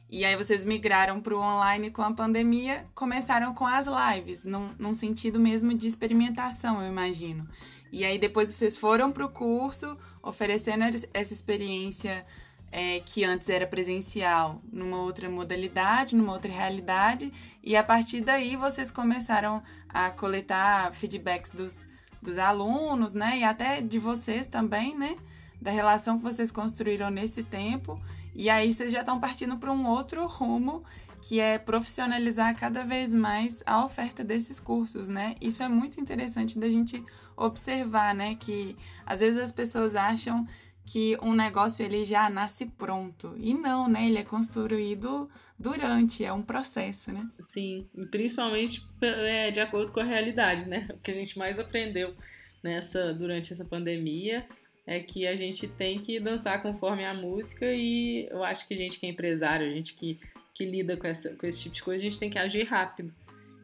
e 0.09 0.25
aí 0.25 0.37
vocês 0.37 0.65
migraram 0.65 1.21
para 1.21 1.35
o 1.35 1.41
online 1.41 1.91
com 1.91 2.03
a 2.03 2.13
pandemia, 2.13 2.87
começaram 2.95 3.53
com 3.53 3.67
as 3.67 3.87
lives, 3.87 4.45
num, 4.45 4.71
num 4.79 4.95
sentido 4.95 5.41
mesmo 5.41 5.75
de 5.75 5.89
experimentação, 5.89 6.81
eu 6.81 6.89
imagino. 6.89 7.47
E 7.91 8.05
aí 8.05 8.19
depois 8.19 8.49
vocês 8.49 8.77
foram 8.77 9.11
para 9.11 9.25
o 9.25 9.29
curso, 9.29 9.97
oferecendo 10.23 10.85
essa 11.13 11.33
experiência 11.33 12.25
é, 12.71 13.01
que 13.01 13.25
antes 13.25 13.49
era 13.49 13.67
presencial, 13.67 14.61
numa 14.73 14.99
outra 14.99 15.29
modalidade, 15.29 16.15
numa 16.15 16.33
outra 16.33 16.53
realidade, 16.53 17.33
e 17.63 17.75
a 17.77 17.83
partir 17.83 18.21
daí 18.21 18.55
vocês 18.55 18.91
começaram 18.91 19.63
a 19.89 20.11
coletar 20.11 20.93
feedbacks 20.93 21.53
dos, 21.53 21.89
dos 22.23 22.39
alunos, 22.39 23.13
né, 23.13 23.39
e 23.39 23.45
até 23.45 23.81
de 23.81 23.99
vocês 23.99 24.47
também, 24.47 24.97
né, 24.97 25.17
da 25.61 25.71
relação 25.71 26.19
que 26.19 26.25
vocês 26.25 26.53
construíram 26.53 27.11
nesse 27.11 27.43
tempo 27.43 27.99
e 28.37 28.51
aí 28.51 28.71
vocês 28.71 28.93
já 28.93 29.01
estão 29.01 29.19
partindo 29.19 29.57
para 29.57 29.73
um 29.73 29.87
outro 29.87 30.27
rumo, 30.27 30.81
que 31.23 31.41
é 31.41 31.59
profissionalizar 31.59 32.55
cada 32.55 32.85
vez 32.85 33.15
mais 33.15 33.63
a 33.67 33.85
oferta 33.85 34.23
desses 34.23 34.61
cursos, 34.61 35.09
né? 35.09 35.35
Isso 35.41 35.63
é 35.63 35.69
muito 35.69 35.99
interessante 36.01 36.59
da 36.59 36.69
gente 36.69 37.03
observar, 37.37 38.15
né? 38.15 38.37
Que 38.39 38.77
às 39.05 39.21
vezes 39.21 39.41
as 39.41 39.51
pessoas 39.51 39.97
acham 39.97 40.47
que 40.85 41.17
um 41.21 41.35
negócio 41.35 41.85
ele 41.85 42.05
já 42.05 42.31
nasce 42.31 42.67
pronto. 42.67 43.35
E 43.39 43.55
não, 43.55 43.89
né? 43.89 44.07
Ele 44.07 44.19
é 44.19 44.23
construído 44.23 45.29
durante, 45.59 46.25
é 46.25 46.33
um 46.33 46.43
processo, 46.43 47.11
né? 47.13 47.29
Sim, 47.49 47.89
principalmente 48.11 48.87
é, 49.01 49.51
de 49.51 49.59
acordo 49.59 49.91
com 49.91 50.01
a 50.01 50.05
realidade, 50.05 50.69
né? 50.69 50.87
O 50.93 50.99
que 50.99 51.11
a 51.11 51.15
gente 51.15 51.39
mais 51.39 51.59
aprendeu 51.59 52.15
nessa 52.63 53.13
durante 53.13 53.53
essa 53.53 53.65
pandemia 53.65 54.47
é 54.87 55.01
que 55.01 55.27
a 55.27 55.35
gente 55.35 55.67
tem 55.67 55.99
que 55.99 56.21
dançar 56.21 56.63
conforme 56.63 57.05
a 57.05 57.13
música 57.13 57.67
e 57.73 58.29
eu 58.31 58.45
acho 58.45 58.67
que 58.69 58.75
a 58.75 58.77
gente 58.77 59.01
que 59.01 59.07
é 59.07 59.09
empresário, 59.09 59.67
a 59.67 59.71
gente 59.71 59.95
que, 59.95 60.21
que 60.55 60.65
lida 60.65 60.97
com, 60.97 61.07
essa, 61.07 61.31
com 61.31 61.47
esse 61.47 61.63
tipo 61.63 61.75
de 61.75 61.83
coisa, 61.83 62.01
a 62.01 62.09
gente 62.09 62.21
tem 62.21 62.31
que 62.31 62.39
agir 62.39 62.65
rápido. 62.65 63.13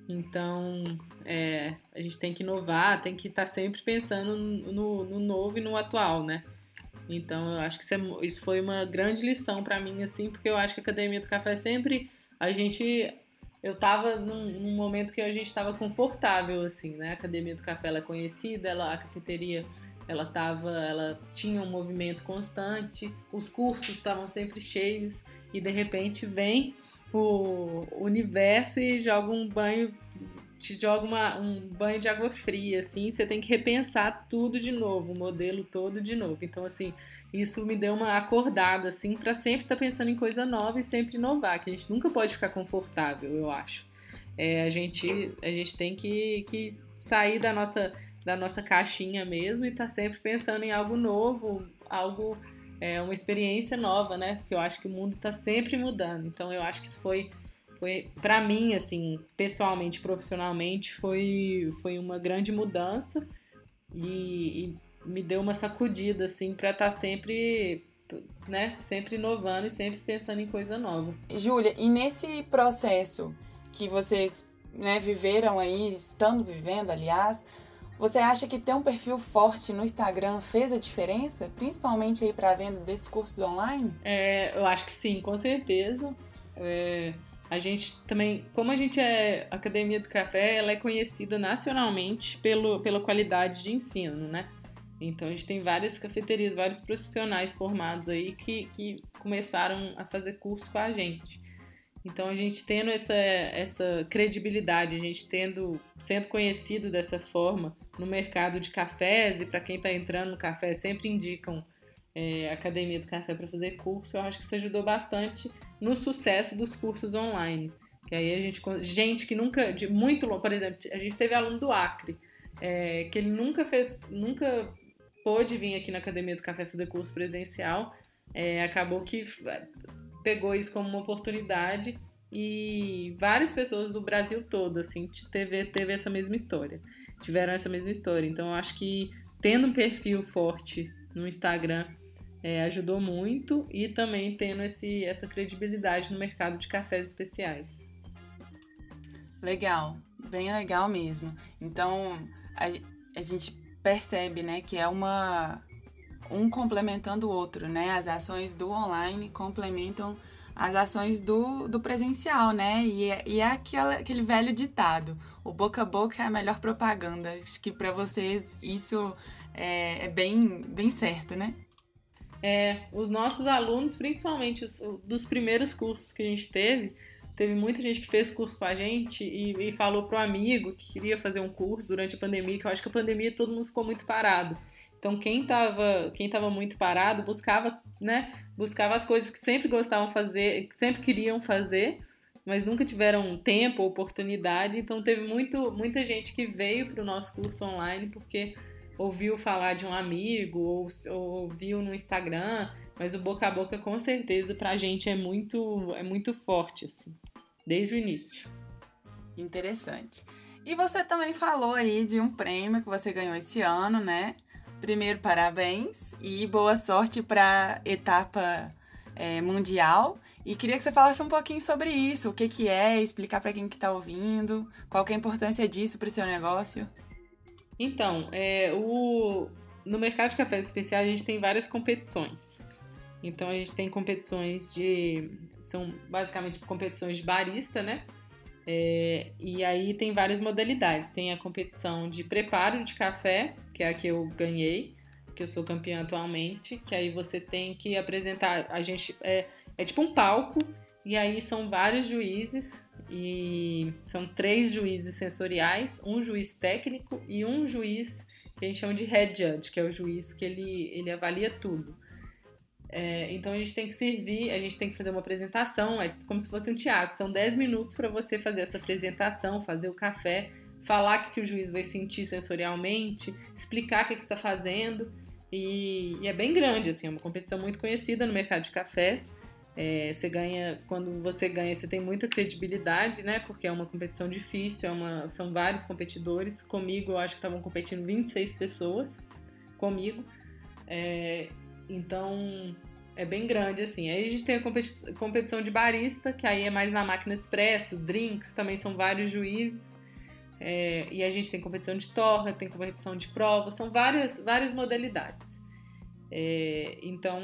Então, 0.08 0.82
é, 1.24 1.76
a 1.94 2.00
gente 2.02 2.18
tem 2.18 2.34
que 2.34 2.42
inovar, 2.42 3.00
tem 3.00 3.14
que 3.14 3.28
estar 3.28 3.46
tá 3.46 3.50
sempre 3.50 3.80
pensando 3.82 4.36
no, 4.36 5.04
no, 5.04 5.20
novo 5.20 5.58
e 5.58 5.60
no 5.60 5.76
atual, 5.76 6.24
né? 6.24 6.42
Então, 7.08 7.54
eu 7.54 7.60
acho 7.60 7.78
que 7.78 7.84
isso, 7.84 7.94
é, 7.94 8.26
isso 8.26 8.40
foi 8.42 8.60
uma 8.60 8.84
grande 8.84 9.24
lição 9.24 9.62
para 9.62 9.80
mim, 9.80 10.02
assim, 10.02 10.28
porque 10.28 10.48
eu 10.48 10.56
acho 10.56 10.74
que 10.74 10.80
a 10.80 10.82
Academia 10.82 11.20
do 11.20 11.28
Café 11.28 11.56
sempre 11.56 12.10
a 12.38 12.50
gente 12.50 13.14
eu 13.62 13.76
tava 13.76 14.16
num, 14.16 14.50
num, 14.50 14.74
momento 14.74 15.12
que 15.12 15.20
a 15.20 15.32
gente 15.32 15.46
estava 15.46 15.72
confortável, 15.74 16.62
assim, 16.62 16.96
né? 16.96 17.10
A 17.10 17.12
Academia 17.12 17.54
do 17.54 17.62
Café 17.62 17.86
ela 17.86 17.98
é 17.98 18.02
conhecida, 18.02 18.68
ela, 18.68 18.92
a 18.92 18.98
cafeteria 18.98 19.64
ela 20.12 20.26
tava, 20.26 20.70
ela 20.70 21.18
tinha 21.34 21.60
um 21.60 21.70
movimento 21.70 22.22
constante, 22.22 23.12
os 23.32 23.48
cursos 23.48 23.88
estavam 23.88 24.28
sempre 24.28 24.60
cheios 24.60 25.22
e 25.52 25.60
de 25.60 25.70
repente 25.70 26.26
vem 26.26 26.74
o 27.12 27.84
universo 27.92 28.80
e 28.80 29.02
joga 29.02 29.30
um 29.30 29.48
banho, 29.48 29.92
te 30.58 30.78
joga 30.80 31.04
uma, 31.04 31.38
um 31.38 31.68
banho 31.68 32.00
de 32.00 32.08
água 32.08 32.30
fria, 32.30 32.80
assim, 32.80 33.10
você 33.10 33.26
tem 33.26 33.40
que 33.40 33.48
repensar 33.48 34.26
tudo 34.28 34.58
de 34.60 34.72
novo, 34.72 35.12
o 35.12 35.14
modelo 35.14 35.64
todo 35.64 36.00
de 36.00 36.14
novo. 36.14 36.38
Então, 36.42 36.64
assim, 36.64 36.94
isso 37.32 37.64
me 37.64 37.76
deu 37.76 37.94
uma 37.94 38.16
acordada, 38.16 38.88
assim, 38.88 39.14
para 39.16 39.34
sempre 39.34 39.62
estar 39.62 39.74
tá 39.74 39.78
pensando 39.78 40.10
em 40.10 40.16
coisa 40.16 40.46
nova 40.46 40.78
e 40.78 40.82
sempre 40.82 41.16
inovar, 41.16 41.62
que 41.62 41.70
a 41.70 41.72
gente 41.72 41.90
nunca 41.90 42.08
pode 42.08 42.34
ficar 42.34 42.50
confortável, 42.50 43.30
eu 43.30 43.50
acho. 43.50 43.86
É, 44.36 44.62
a, 44.62 44.70
gente, 44.70 45.32
a 45.42 45.50
gente 45.50 45.76
tem 45.76 45.94
que, 45.94 46.44
que 46.48 46.76
sair 46.96 47.38
da 47.38 47.52
nossa 47.52 47.92
da 48.24 48.36
nossa 48.36 48.62
caixinha 48.62 49.24
mesmo 49.24 49.64
e 49.64 49.70
tá 49.70 49.88
sempre 49.88 50.20
pensando 50.20 50.64
em 50.64 50.72
algo 50.72 50.96
novo, 50.96 51.66
algo, 51.88 52.36
é, 52.80 53.00
uma 53.02 53.14
experiência 53.14 53.76
nova, 53.76 54.16
né? 54.16 54.36
Porque 54.36 54.54
eu 54.54 54.60
acho 54.60 54.80
que 54.80 54.86
o 54.86 54.90
mundo 54.90 55.16
tá 55.16 55.32
sempre 55.32 55.76
mudando. 55.76 56.26
Então 56.26 56.52
eu 56.52 56.62
acho 56.62 56.80
que 56.80 56.86
isso 56.86 56.98
foi, 57.00 57.30
foi 57.78 58.10
para 58.20 58.40
mim, 58.40 58.74
assim, 58.74 59.18
pessoalmente, 59.36 60.00
profissionalmente, 60.00 60.94
foi, 60.94 61.72
foi 61.82 61.98
uma 61.98 62.18
grande 62.18 62.52
mudança 62.52 63.26
e, 63.94 64.64
e 64.64 64.76
me 65.04 65.22
deu 65.22 65.40
uma 65.40 65.54
sacudida, 65.54 66.26
assim, 66.26 66.54
para 66.54 66.70
estar 66.70 66.90
tá 66.90 66.96
sempre 66.96 67.84
né, 68.46 68.76
sempre 68.80 69.16
inovando 69.16 69.66
e 69.66 69.70
sempre 69.70 70.00
pensando 70.00 70.40
em 70.40 70.46
coisa 70.46 70.76
nova. 70.78 71.14
Júlia, 71.34 71.74
e 71.78 71.88
nesse 71.88 72.42
processo 72.44 73.34
que 73.72 73.88
vocês 73.88 74.46
né, 74.74 74.98
viveram 75.00 75.58
aí, 75.58 75.94
estamos 75.94 76.48
vivendo, 76.48 76.90
aliás, 76.90 77.44
você 77.98 78.18
acha 78.18 78.46
que 78.46 78.58
ter 78.58 78.74
um 78.74 78.82
perfil 78.82 79.18
forte 79.18 79.72
no 79.72 79.84
Instagram 79.84 80.40
fez 80.40 80.72
a 80.72 80.78
diferença, 80.78 81.50
principalmente 81.56 82.24
aí 82.24 82.32
para 82.32 82.50
a 82.50 82.54
venda 82.54 82.80
desses 82.80 83.08
cursos 83.08 83.38
online? 83.38 83.92
É, 84.04 84.56
eu 84.56 84.66
acho 84.66 84.84
que 84.84 84.92
sim, 84.92 85.20
com 85.20 85.38
certeza. 85.38 86.14
É, 86.56 87.12
a 87.50 87.58
gente 87.58 87.94
também, 88.06 88.44
como 88.54 88.70
a 88.70 88.76
gente 88.76 88.98
é 88.98 89.46
Academia 89.50 90.00
do 90.00 90.08
Café, 90.08 90.56
ela 90.56 90.72
é 90.72 90.76
conhecida 90.76 91.38
nacionalmente 91.38 92.38
pelo, 92.38 92.80
pela 92.80 93.00
qualidade 93.00 93.62
de 93.62 93.72
ensino, 93.72 94.28
né? 94.28 94.48
Então 94.98 95.28
a 95.28 95.30
gente 95.32 95.44
tem 95.44 95.60
várias 95.60 95.98
cafeterias, 95.98 96.54
vários 96.54 96.80
profissionais 96.80 97.52
formados 97.52 98.08
aí 98.08 98.32
que, 98.32 98.70
que 98.74 98.96
começaram 99.18 99.92
a 99.96 100.04
fazer 100.04 100.34
curso 100.34 100.70
com 100.70 100.78
a 100.78 100.92
gente. 100.92 101.41
Então 102.04 102.28
a 102.28 102.34
gente 102.34 102.64
tendo 102.64 102.90
essa, 102.90 103.14
essa 103.14 104.06
credibilidade, 104.10 104.96
a 104.96 104.98
gente 104.98 105.28
tendo 105.28 105.80
sendo 106.00 106.28
conhecido 106.28 106.90
dessa 106.90 107.18
forma 107.18 107.76
no 107.98 108.06
mercado 108.06 108.58
de 108.58 108.70
cafés 108.70 109.40
e 109.40 109.46
para 109.46 109.60
quem 109.60 109.76
está 109.76 109.92
entrando 109.92 110.32
no 110.32 110.36
café 110.36 110.74
sempre 110.74 111.08
indicam 111.08 111.64
é, 112.14 112.50
Academia 112.52 113.00
do 113.00 113.06
Café 113.06 113.34
para 113.34 113.46
fazer 113.46 113.72
curso, 113.72 114.16
eu 114.16 114.20
acho 114.22 114.38
que 114.38 114.44
isso 114.44 114.54
ajudou 114.54 114.82
bastante 114.82 115.50
no 115.80 115.96
sucesso 115.96 116.56
dos 116.56 116.74
cursos 116.74 117.14
online. 117.14 117.72
Que 118.06 118.14
aí 118.14 118.34
a 118.34 118.38
gente, 118.38 118.60
gente 118.82 119.26
que 119.26 119.34
nunca, 119.34 119.72
de 119.72 119.88
muito 119.88 120.26
longe, 120.26 120.42
por 120.42 120.52
exemplo, 120.52 120.78
a 120.92 120.98
gente 120.98 121.16
teve 121.16 121.34
aluno 121.34 121.58
do 121.58 121.72
Acre, 121.72 122.18
é, 122.60 123.04
que 123.04 123.18
ele 123.18 123.30
nunca 123.30 123.64
fez, 123.64 123.98
nunca 124.10 124.68
pôde 125.24 125.56
vir 125.56 125.76
aqui 125.76 125.90
na 125.90 125.98
Academia 125.98 126.36
do 126.36 126.42
Café 126.42 126.66
fazer 126.66 126.86
curso 126.86 127.12
presencial, 127.14 127.94
é, 128.34 128.62
acabou 128.62 129.02
que 129.02 129.24
pegou 130.22 130.54
isso 130.54 130.72
como 130.72 130.88
uma 130.88 131.00
oportunidade 131.00 131.98
e 132.30 133.14
várias 133.18 133.52
pessoas 133.52 133.92
do 133.92 134.00
Brasil 134.00 134.42
todo, 134.42 134.78
assim, 134.78 135.08
teve, 135.30 135.66
teve 135.66 135.92
essa 135.92 136.08
mesma 136.08 136.34
história. 136.34 136.80
Tiveram 137.20 137.52
essa 137.52 137.68
mesma 137.68 137.90
história. 137.90 138.26
Então, 138.26 138.48
eu 138.48 138.54
acho 138.54 138.74
que 138.78 139.10
tendo 139.40 139.66
um 139.66 139.72
perfil 139.72 140.22
forte 140.22 140.90
no 141.14 141.28
Instagram 141.28 141.86
é, 142.42 142.62
ajudou 142.64 143.00
muito 143.00 143.66
e 143.70 143.88
também 143.88 144.36
tendo 144.36 144.62
esse, 144.62 145.04
essa 145.04 145.28
credibilidade 145.28 146.12
no 146.12 146.18
mercado 146.18 146.58
de 146.58 146.68
cafés 146.68 147.10
especiais. 147.10 147.86
Legal, 149.42 149.98
bem 150.30 150.52
legal 150.52 150.88
mesmo. 150.88 151.36
Então, 151.60 152.18
a, 152.56 152.66
a 153.18 153.22
gente 153.22 153.52
percebe, 153.82 154.42
né, 154.42 154.60
que 154.62 154.78
é 154.78 154.88
uma 154.88 155.62
um 156.30 156.48
complementando 156.48 157.28
o 157.28 157.32
outro, 157.32 157.68
né? 157.68 157.90
As 157.90 158.08
ações 158.08 158.54
do 158.54 158.70
online 158.70 159.28
complementam 159.30 160.16
as 160.54 160.74
ações 160.74 161.20
do, 161.20 161.66
do 161.66 161.80
presencial, 161.80 162.52
né? 162.52 162.84
E, 162.84 163.10
é, 163.10 163.22
e 163.26 163.40
é 163.40 163.46
aquela, 163.46 163.94
aquele 163.94 164.22
velho 164.22 164.52
ditado: 164.52 165.16
o 165.44 165.52
boca 165.52 165.82
a 165.82 165.84
boca 165.84 166.22
é 166.22 166.26
a 166.26 166.30
melhor 166.30 166.60
propaganda. 166.60 167.30
Acho 167.30 167.60
que 167.60 167.72
para 167.72 167.90
vocês 167.90 168.58
isso 168.62 169.12
é, 169.54 170.04
é, 170.04 170.08
bem, 170.08 170.62
bem 170.62 170.90
certo, 170.90 171.34
né? 171.34 171.54
É, 172.42 172.82
os 172.92 173.08
nossos 173.08 173.46
alunos, 173.46 173.94
principalmente 173.94 174.64
os, 174.64 174.82
dos 175.04 175.24
primeiros 175.24 175.72
cursos 175.72 176.12
que 176.12 176.22
a 176.22 176.26
gente 176.26 176.48
teve, 176.50 176.92
teve 177.36 177.54
muita 177.54 177.80
gente 177.80 178.00
que 178.00 178.08
fez 178.08 178.30
curso 178.30 178.58
com 178.58 178.64
a 178.64 178.74
gente 178.74 179.22
e, 179.22 179.52
e 179.68 179.72
falou 179.72 180.04
pro 180.04 180.18
amigo 180.18 180.72
que 180.72 180.92
queria 180.92 181.16
fazer 181.18 181.40
um 181.40 181.48
curso 181.48 181.88
durante 181.88 182.16
a 182.16 182.18
pandemia, 182.18 182.58
que 182.58 182.66
eu 182.66 182.70
acho 182.70 182.82
que 182.82 182.88
a 182.88 182.92
pandemia 182.92 183.32
todo 183.32 183.52
mundo 183.52 183.66
ficou 183.66 183.84
muito 183.84 184.04
parado. 184.04 184.58
Então 185.02 185.18
quem 185.18 185.42
estava 185.42 186.12
quem 186.14 186.30
tava 186.30 186.48
muito 186.48 186.78
parado 186.78 187.24
buscava, 187.24 187.76
né, 188.00 188.32
buscava 188.56 188.94
as 188.94 189.04
coisas 189.04 189.30
que 189.30 189.38
sempre 189.40 189.66
gostavam 189.66 190.12
fazer, 190.12 190.68
que 190.68 190.78
sempre 190.78 191.02
queriam 191.02 191.42
fazer, 191.42 191.98
mas 192.46 192.64
nunca 192.64 192.84
tiveram 192.84 193.36
tempo 193.36 193.82
oportunidade. 193.82 194.78
Então 194.78 195.02
teve 195.02 195.26
muito, 195.26 195.72
muita 195.72 196.04
gente 196.04 196.32
que 196.32 196.46
veio 196.46 196.92
para 196.92 197.02
o 197.02 197.04
nosso 197.04 197.34
curso 197.34 197.64
online 197.64 198.10
porque 198.10 198.54
ouviu 198.96 199.36
falar 199.36 199.74
de 199.74 199.84
um 199.84 199.92
amigo 199.92 200.60
ou, 200.60 200.86
ou 201.10 201.48
viu 201.48 201.82
no 201.82 201.92
Instagram, 201.92 202.70
mas 202.96 203.12
o 203.12 203.18
boca 203.18 203.48
a 203.48 203.50
boca 203.50 203.76
com 203.78 203.98
certeza 203.98 204.54
pra 204.54 204.76
gente 204.76 205.08
é 205.08 205.16
muito 205.16 205.92
é 205.96 206.04
muito 206.04 206.32
forte 206.32 206.84
assim, 206.84 207.12
desde 207.66 207.96
o 207.96 207.98
início. 207.98 208.48
Interessante. 209.36 210.24
E 210.64 210.76
você 210.76 211.02
também 211.02 211.32
falou 211.32 211.74
aí 211.74 212.06
de 212.06 212.20
um 212.20 212.32
prêmio 212.32 212.82
que 212.82 212.88
você 212.88 213.12
ganhou 213.12 213.34
esse 213.34 213.60
ano, 213.62 213.98
né? 213.98 214.36
Primeiro, 214.82 215.20
parabéns 215.20 216.12
e 216.20 216.44
boa 216.44 216.74
sorte 216.74 217.22
para 217.22 217.80
etapa 217.84 218.74
é, 219.14 219.40
mundial. 219.40 220.18
E 220.44 220.56
queria 220.56 220.76
que 220.76 220.82
você 220.82 220.90
falasse 220.90 221.22
um 221.22 221.28
pouquinho 221.28 221.60
sobre 221.60 221.88
isso, 221.88 222.30
o 222.30 222.34
que, 222.34 222.48
que 222.48 222.66
é, 222.66 223.00
explicar 223.00 223.40
para 223.40 223.52
quem 223.52 223.68
que 223.68 223.76
está 223.76 223.92
ouvindo, 223.92 224.68
qual 224.90 225.04
que 225.04 225.12
é 225.12 225.14
a 225.14 225.18
importância 225.20 225.68
disso 225.68 226.00
para 226.00 226.08
o 226.08 226.10
seu 226.10 226.26
negócio. 226.26 226.88
Então, 227.78 228.28
é, 228.32 228.72
o, 228.74 229.48
no 229.86 230.00
mercado 230.00 230.30
de 230.30 230.36
cafés 230.36 230.64
especiais 230.64 231.06
a 231.06 231.10
gente 231.12 231.24
tem 231.24 231.38
várias 231.38 231.68
competições. 231.68 232.36
Então 233.22 233.50
a 233.50 233.52
gente 233.52 233.72
tem 233.76 233.88
competições 233.88 234.74
de. 234.74 235.30
São 235.62 235.94
basicamente 236.10 236.58
competições 236.58 237.18
de 237.18 237.22
barista, 237.22 237.84
né? 237.84 238.04
É, 238.66 239.32
e 239.38 239.64
aí 239.64 239.94
tem 239.94 240.12
várias 240.12 240.40
modalidades. 240.40 241.10
Tem 241.10 241.32
a 241.32 241.36
competição 241.36 242.08
de 242.08 242.24
preparo 242.24 242.84
de 242.84 242.94
café, 242.94 243.54
que 243.74 243.82
é 243.82 243.88
a 243.88 243.94
que 243.94 244.06
eu 244.06 244.26
ganhei, 244.36 244.94
que 245.34 245.42
eu 245.42 245.46
sou 245.46 245.64
campeã 245.64 246.02
atualmente, 246.02 246.76
que 246.78 246.94
aí 246.94 247.10
você 247.10 247.40
tem 247.40 247.74
que 247.74 247.96
apresentar. 247.96 248.66
A 248.70 248.82
gente. 248.82 249.16
É, 249.20 249.46
é 249.76 249.84
tipo 249.84 250.02
um 250.02 250.12
palco, 250.12 250.58
e 251.04 251.16
aí 251.16 251.40
são 251.40 251.68
vários 251.68 252.06
juízes, 252.06 252.84
e 253.10 253.92
são 254.06 254.26
três 254.26 254.72
juízes 254.72 255.14
sensoriais, 255.14 256.00
um 256.04 256.22
juiz 256.22 256.54
técnico 256.54 257.22
e 257.28 257.44
um 257.44 257.66
juiz 257.66 258.26
que 258.56 258.64
a 258.64 258.68
gente 258.68 258.78
chama 258.78 258.94
de 258.94 259.04
head 259.04 259.36
judge, 259.36 259.70
que 259.70 259.80
é 259.80 259.82
o 259.82 259.90
juiz 259.90 260.32
que 260.32 260.44
ele, 260.44 260.90
ele 260.92 261.10
avalia 261.10 261.50
tudo. 261.50 261.96
É, 262.92 263.32
então 263.32 263.52
a 263.52 263.56
gente 263.56 263.74
tem 263.74 263.86
que 263.86 263.94
servir, 263.94 264.50
a 264.50 264.58
gente 264.58 264.76
tem 264.76 264.90
que 264.90 264.96
fazer 264.96 265.08
uma 265.08 265.20
apresentação, 265.20 266.00
é 266.00 266.14
como 266.26 266.38
se 266.38 266.48
fosse 266.48 266.70
um 266.70 266.74
teatro. 266.74 267.16
São 267.16 267.32
10 267.32 267.56
minutos 267.56 267.96
para 267.96 268.08
você 268.08 268.38
fazer 268.38 268.60
essa 268.60 268.76
apresentação, 268.76 269.62
fazer 269.62 269.88
o 269.88 269.94
café, 269.94 270.50
falar 270.84 271.28
o 271.28 271.32
que 271.32 271.40
o 271.40 271.46
juiz 271.46 271.70
vai 271.70 271.82
sentir 271.82 272.26
sensorialmente, 272.26 273.34
explicar 273.56 274.04
o 274.04 274.08
que, 274.08 274.16
que 274.16 274.20
está 274.20 274.36
fazendo. 274.36 275.10
E, 275.50 276.18
e, 276.20 276.28
é 276.28 276.34
bem 276.34 276.52
grande, 276.52 276.90
assim, 276.90 277.06
é 277.06 277.10
uma 277.10 277.18
competição 277.18 277.58
muito 277.58 277.78
conhecida 277.78 278.26
no 278.26 278.32
mercado 278.32 278.62
de 278.62 278.70
cafés. 278.70 279.32
É, 279.74 280.12
você 280.12 280.28
ganha, 280.28 280.78
quando 280.86 281.22
você 281.22 281.48
ganha, 281.48 281.74
você 281.74 281.88
tem 281.88 281.98
muita 281.98 282.28
credibilidade, 282.28 283.22
né? 283.22 283.38
Porque 283.40 283.66
é 283.66 283.72
uma 283.72 283.86
competição 283.86 284.28
difícil, 284.28 284.90
é 284.90 284.92
uma, 284.92 285.30
são 285.30 285.50
vários 285.50 285.82
competidores. 285.82 286.60
Comigo, 286.60 287.12
eu 287.12 287.18
acho 287.18 287.36
que 287.36 287.38
estavam 287.38 287.62
competindo 287.62 288.04
26 288.04 288.52
pessoas 288.54 289.16
comigo. 289.78 290.22
É, 290.86 291.48
então, 291.92 292.74
é 293.14 293.24
bem 293.24 293.46
grande, 293.46 293.82
assim. 293.82 294.10
Aí 294.10 294.24
a 294.24 294.28
gente 294.28 294.44
tem 294.44 294.56
a 294.56 295.14
competição 295.18 295.60
de 295.60 295.70
barista, 295.70 296.32
que 296.32 296.46
aí 296.46 296.62
é 296.62 296.70
mais 296.70 296.92
na 296.92 297.04
máquina 297.04 297.34
expresso, 297.34 297.96
drinks, 297.96 298.52
também 298.52 298.76
são 298.76 298.96
vários 298.96 299.30
juízes. 299.30 299.92
É, 300.58 301.08
e 301.10 301.22
a 301.22 301.30
gente 301.30 301.50
tem 301.50 301.60
competição 301.60 301.96
de 301.96 302.08
torra, 302.12 302.52
tem 302.52 302.68
competição 302.68 303.16
de 303.16 303.28
prova, 303.28 303.70
são 303.70 303.90
várias, 303.90 304.42
várias 304.42 304.72
modalidades. 304.72 305.60
É, 306.30 306.98
então, 307.02 307.40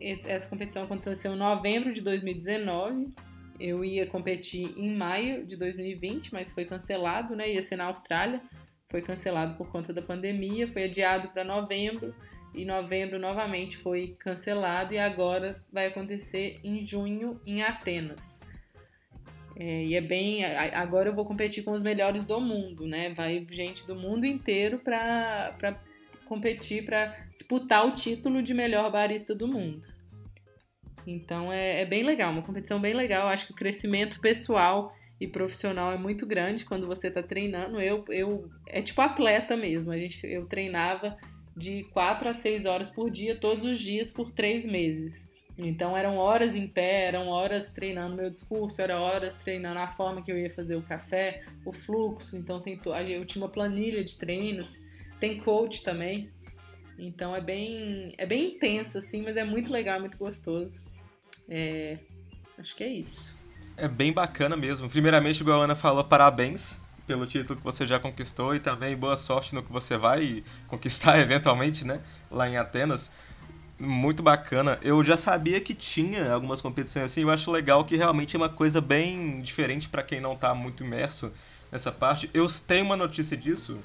esse, 0.00 0.30
essa 0.30 0.48
competição 0.48 0.84
aconteceu 0.84 1.34
em 1.34 1.36
novembro 1.36 1.92
de 1.92 2.00
2019. 2.00 3.12
Eu 3.60 3.84
ia 3.84 4.06
competir 4.06 4.72
em 4.76 4.96
maio 4.96 5.44
de 5.46 5.56
2020, 5.56 6.32
mas 6.32 6.50
foi 6.50 6.64
cancelado, 6.64 7.36
né? 7.36 7.52
Ia 7.52 7.62
ser 7.62 7.76
na 7.76 7.84
Austrália. 7.84 8.40
Foi 8.88 9.02
cancelado 9.02 9.56
por 9.56 9.70
conta 9.70 9.92
da 9.92 10.00
pandemia, 10.00 10.68
foi 10.68 10.84
adiado 10.84 11.28
para 11.28 11.44
novembro 11.44 12.14
e 12.54 12.64
novembro 12.64 13.18
novamente 13.18 13.76
foi 13.76 14.14
cancelado 14.18 14.94
e 14.94 14.98
agora 14.98 15.60
vai 15.72 15.86
acontecer 15.86 16.60
em 16.62 16.84
junho 16.84 17.40
em 17.44 17.62
Atenas. 17.62 18.38
É, 19.56 19.84
e 19.84 19.94
é 19.94 20.00
bem. 20.00 20.44
Agora 20.44 21.08
eu 21.08 21.14
vou 21.14 21.24
competir 21.24 21.62
com 21.64 21.72
os 21.72 21.82
melhores 21.82 22.24
do 22.24 22.40
mundo, 22.40 22.86
né? 22.86 23.12
Vai 23.14 23.46
gente 23.50 23.86
do 23.86 23.94
mundo 23.94 24.24
inteiro 24.24 24.78
para 24.78 25.80
competir, 26.26 26.84
para 26.84 27.16
disputar 27.32 27.86
o 27.86 27.92
título 27.92 28.42
de 28.42 28.52
melhor 28.52 28.90
barista 28.90 29.34
do 29.34 29.46
mundo. 29.46 29.86
Então 31.06 31.52
é, 31.52 31.82
é, 31.82 31.86
bem 31.86 32.02
legal, 32.02 32.32
uma 32.32 32.42
competição 32.42 32.80
bem 32.80 32.94
legal. 32.94 33.28
Acho 33.28 33.46
que 33.46 33.52
o 33.52 33.56
crescimento 33.56 34.20
pessoal 34.20 34.92
e 35.20 35.28
profissional 35.28 35.92
é 35.92 35.98
muito 35.98 36.26
grande 36.26 36.64
quando 36.64 36.86
você 36.86 37.08
está 37.08 37.22
treinando. 37.22 37.80
Eu, 37.80 38.04
eu 38.08 38.50
é 38.66 38.82
tipo 38.82 39.00
atleta 39.00 39.56
mesmo. 39.56 39.92
A 39.92 39.98
gente, 39.98 40.26
eu 40.26 40.46
treinava 40.46 41.16
de 41.56 41.84
4 41.92 42.28
a 42.28 42.32
6 42.32 42.64
horas 42.64 42.90
por 42.90 43.10
dia, 43.10 43.36
todos 43.36 43.64
os 43.64 43.78
dias, 43.78 44.10
por 44.10 44.30
três 44.32 44.66
meses. 44.66 45.24
Então 45.56 45.96
eram 45.96 46.16
horas 46.16 46.56
em 46.56 46.66
pé, 46.66 47.06
eram 47.06 47.28
horas 47.28 47.68
treinando 47.68 48.16
meu 48.16 48.28
discurso, 48.28 48.82
eram 48.82 49.00
horas 49.00 49.36
treinando 49.36 49.78
a 49.78 49.88
forma 49.88 50.20
que 50.20 50.32
eu 50.32 50.36
ia 50.36 50.50
fazer 50.50 50.74
o 50.74 50.82
café, 50.82 51.44
o 51.64 51.72
fluxo. 51.72 52.36
Então 52.36 52.60
tem 52.60 52.80
eu 53.08 53.24
tinha 53.24 53.44
uma 53.44 53.50
planilha 53.50 54.02
de 54.02 54.16
treinos, 54.16 54.76
tem 55.20 55.38
coach 55.38 55.82
também. 55.84 56.28
Então 56.98 57.34
é 57.36 57.40
bem 57.40 58.14
é 58.18 58.26
bem 58.26 58.56
intenso 58.56 58.98
assim, 58.98 59.22
mas 59.22 59.36
é 59.36 59.44
muito 59.44 59.70
legal, 59.70 60.00
muito 60.00 60.18
gostoso. 60.18 60.82
É, 61.48 61.98
acho 62.58 62.74
que 62.74 62.82
é 62.82 62.88
isso. 62.88 63.32
É 63.76 63.86
bem 63.86 64.12
bacana 64.12 64.56
mesmo. 64.56 64.88
Primeiramente, 64.88 65.40
igual 65.40 65.60
a 65.60 65.64
Ana 65.64 65.76
falou, 65.76 66.04
parabéns 66.04 66.83
pelo 67.06 67.26
título 67.26 67.58
que 67.58 67.64
você 67.64 67.84
já 67.86 67.98
conquistou 67.98 68.54
e 68.54 68.60
também 68.60 68.96
boa 68.96 69.16
sorte 69.16 69.54
no 69.54 69.62
que 69.62 69.72
você 69.72 69.96
vai 69.96 70.42
conquistar 70.68 71.18
eventualmente, 71.18 71.84
né? 71.84 72.00
Lá 72.30 72.48
em 72.48 72.56
Atenas. 72.56 73.10
Muito 73.78 74.22
bacana. 74.22 74.78
Eu 74.82 75.02
já 75.02 75.16
sabia 75.16 75.60
que 75.60 75.74
tinha 75.74 76.32
algumas 76.32 76.60
competições 76.60 77.06
assim. 77.06 77.22
Eu 77.22 77.30
acho 77.30 77.50
legal 77.50 77.84
que 77.84 77.96
realmente 77.96 78.36
é 78.36 78.38
uma 78.38 78.48
coisa 78.48 78.80
bem 78.80 79.42
diferente 79.42 79.88
para 79.88 80.02
quem 80.02 80.20
não 80.20 80.36
tá 80.36 80.54
muito 80.54 80.84
imerso 80.84 81.32
nessa 81.70 81.90
parte. 81.90 82.30
Eu 82.32 82.46
tenho 82.66 82.84
uma 82.84 82.96
notícia 82.96 83.36
disso. 83.36 83.78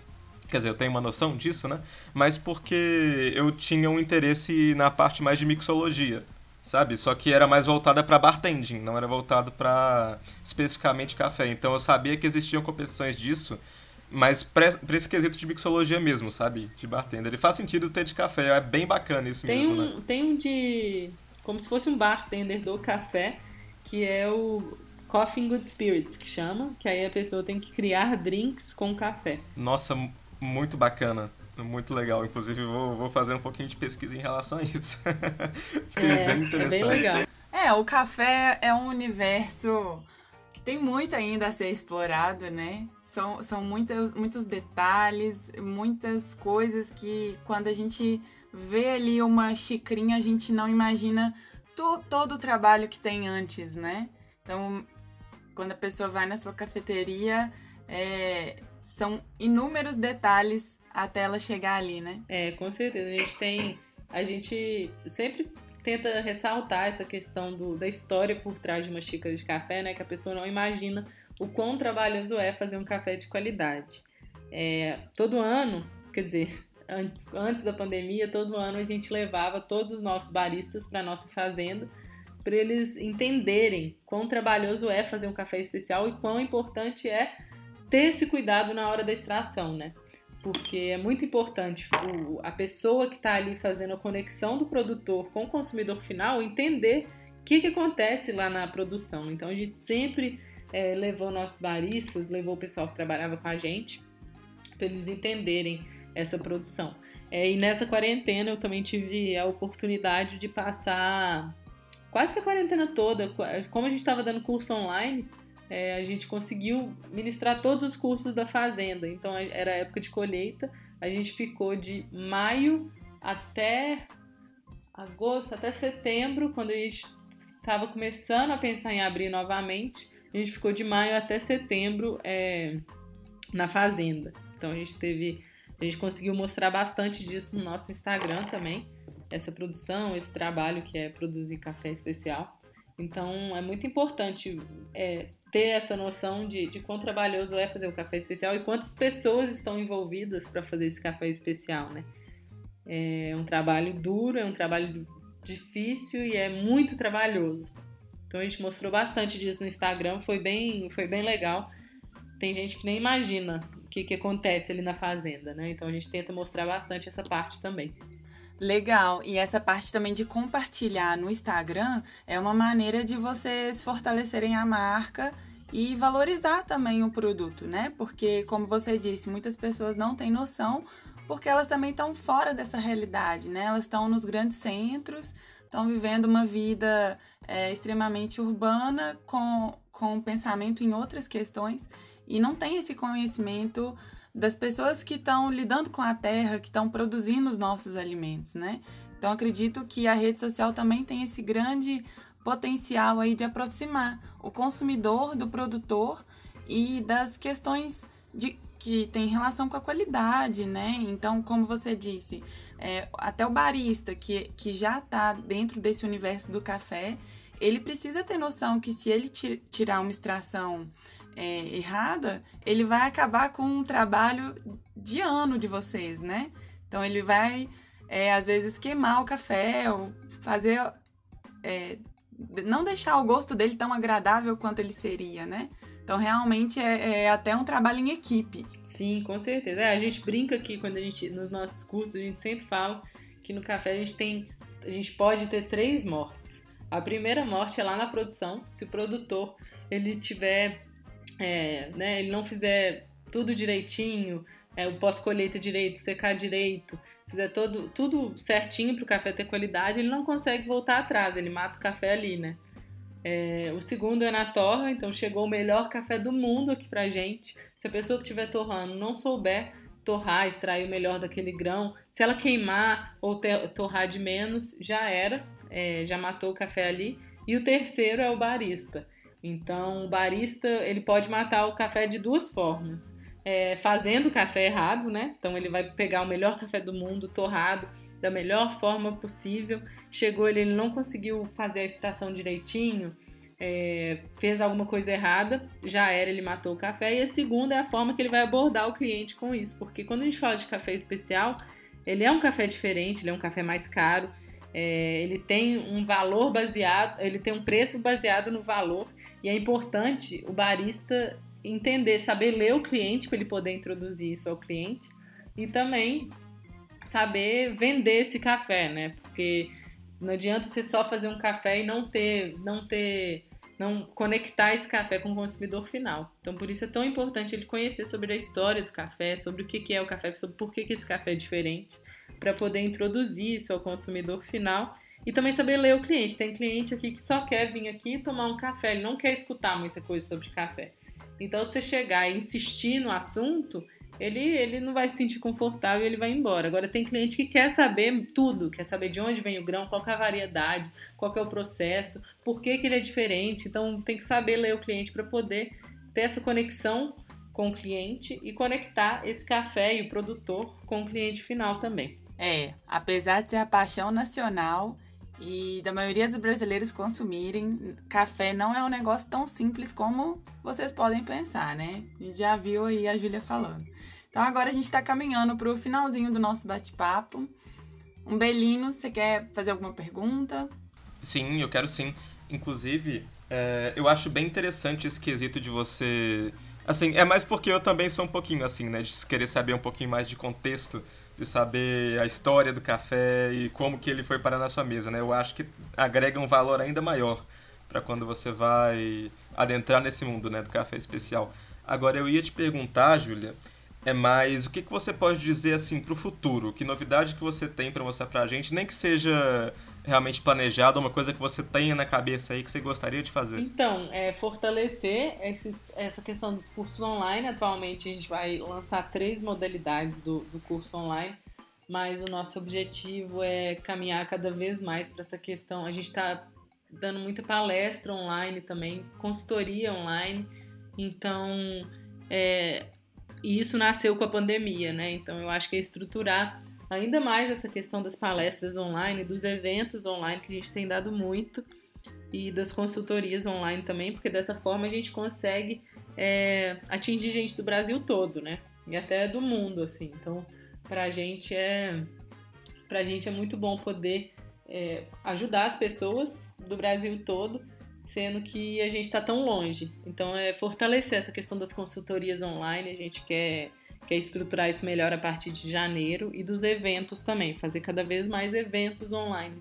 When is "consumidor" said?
95.48-96.02, 204.50-205.36, 325.36-325.88, 333.80-334.44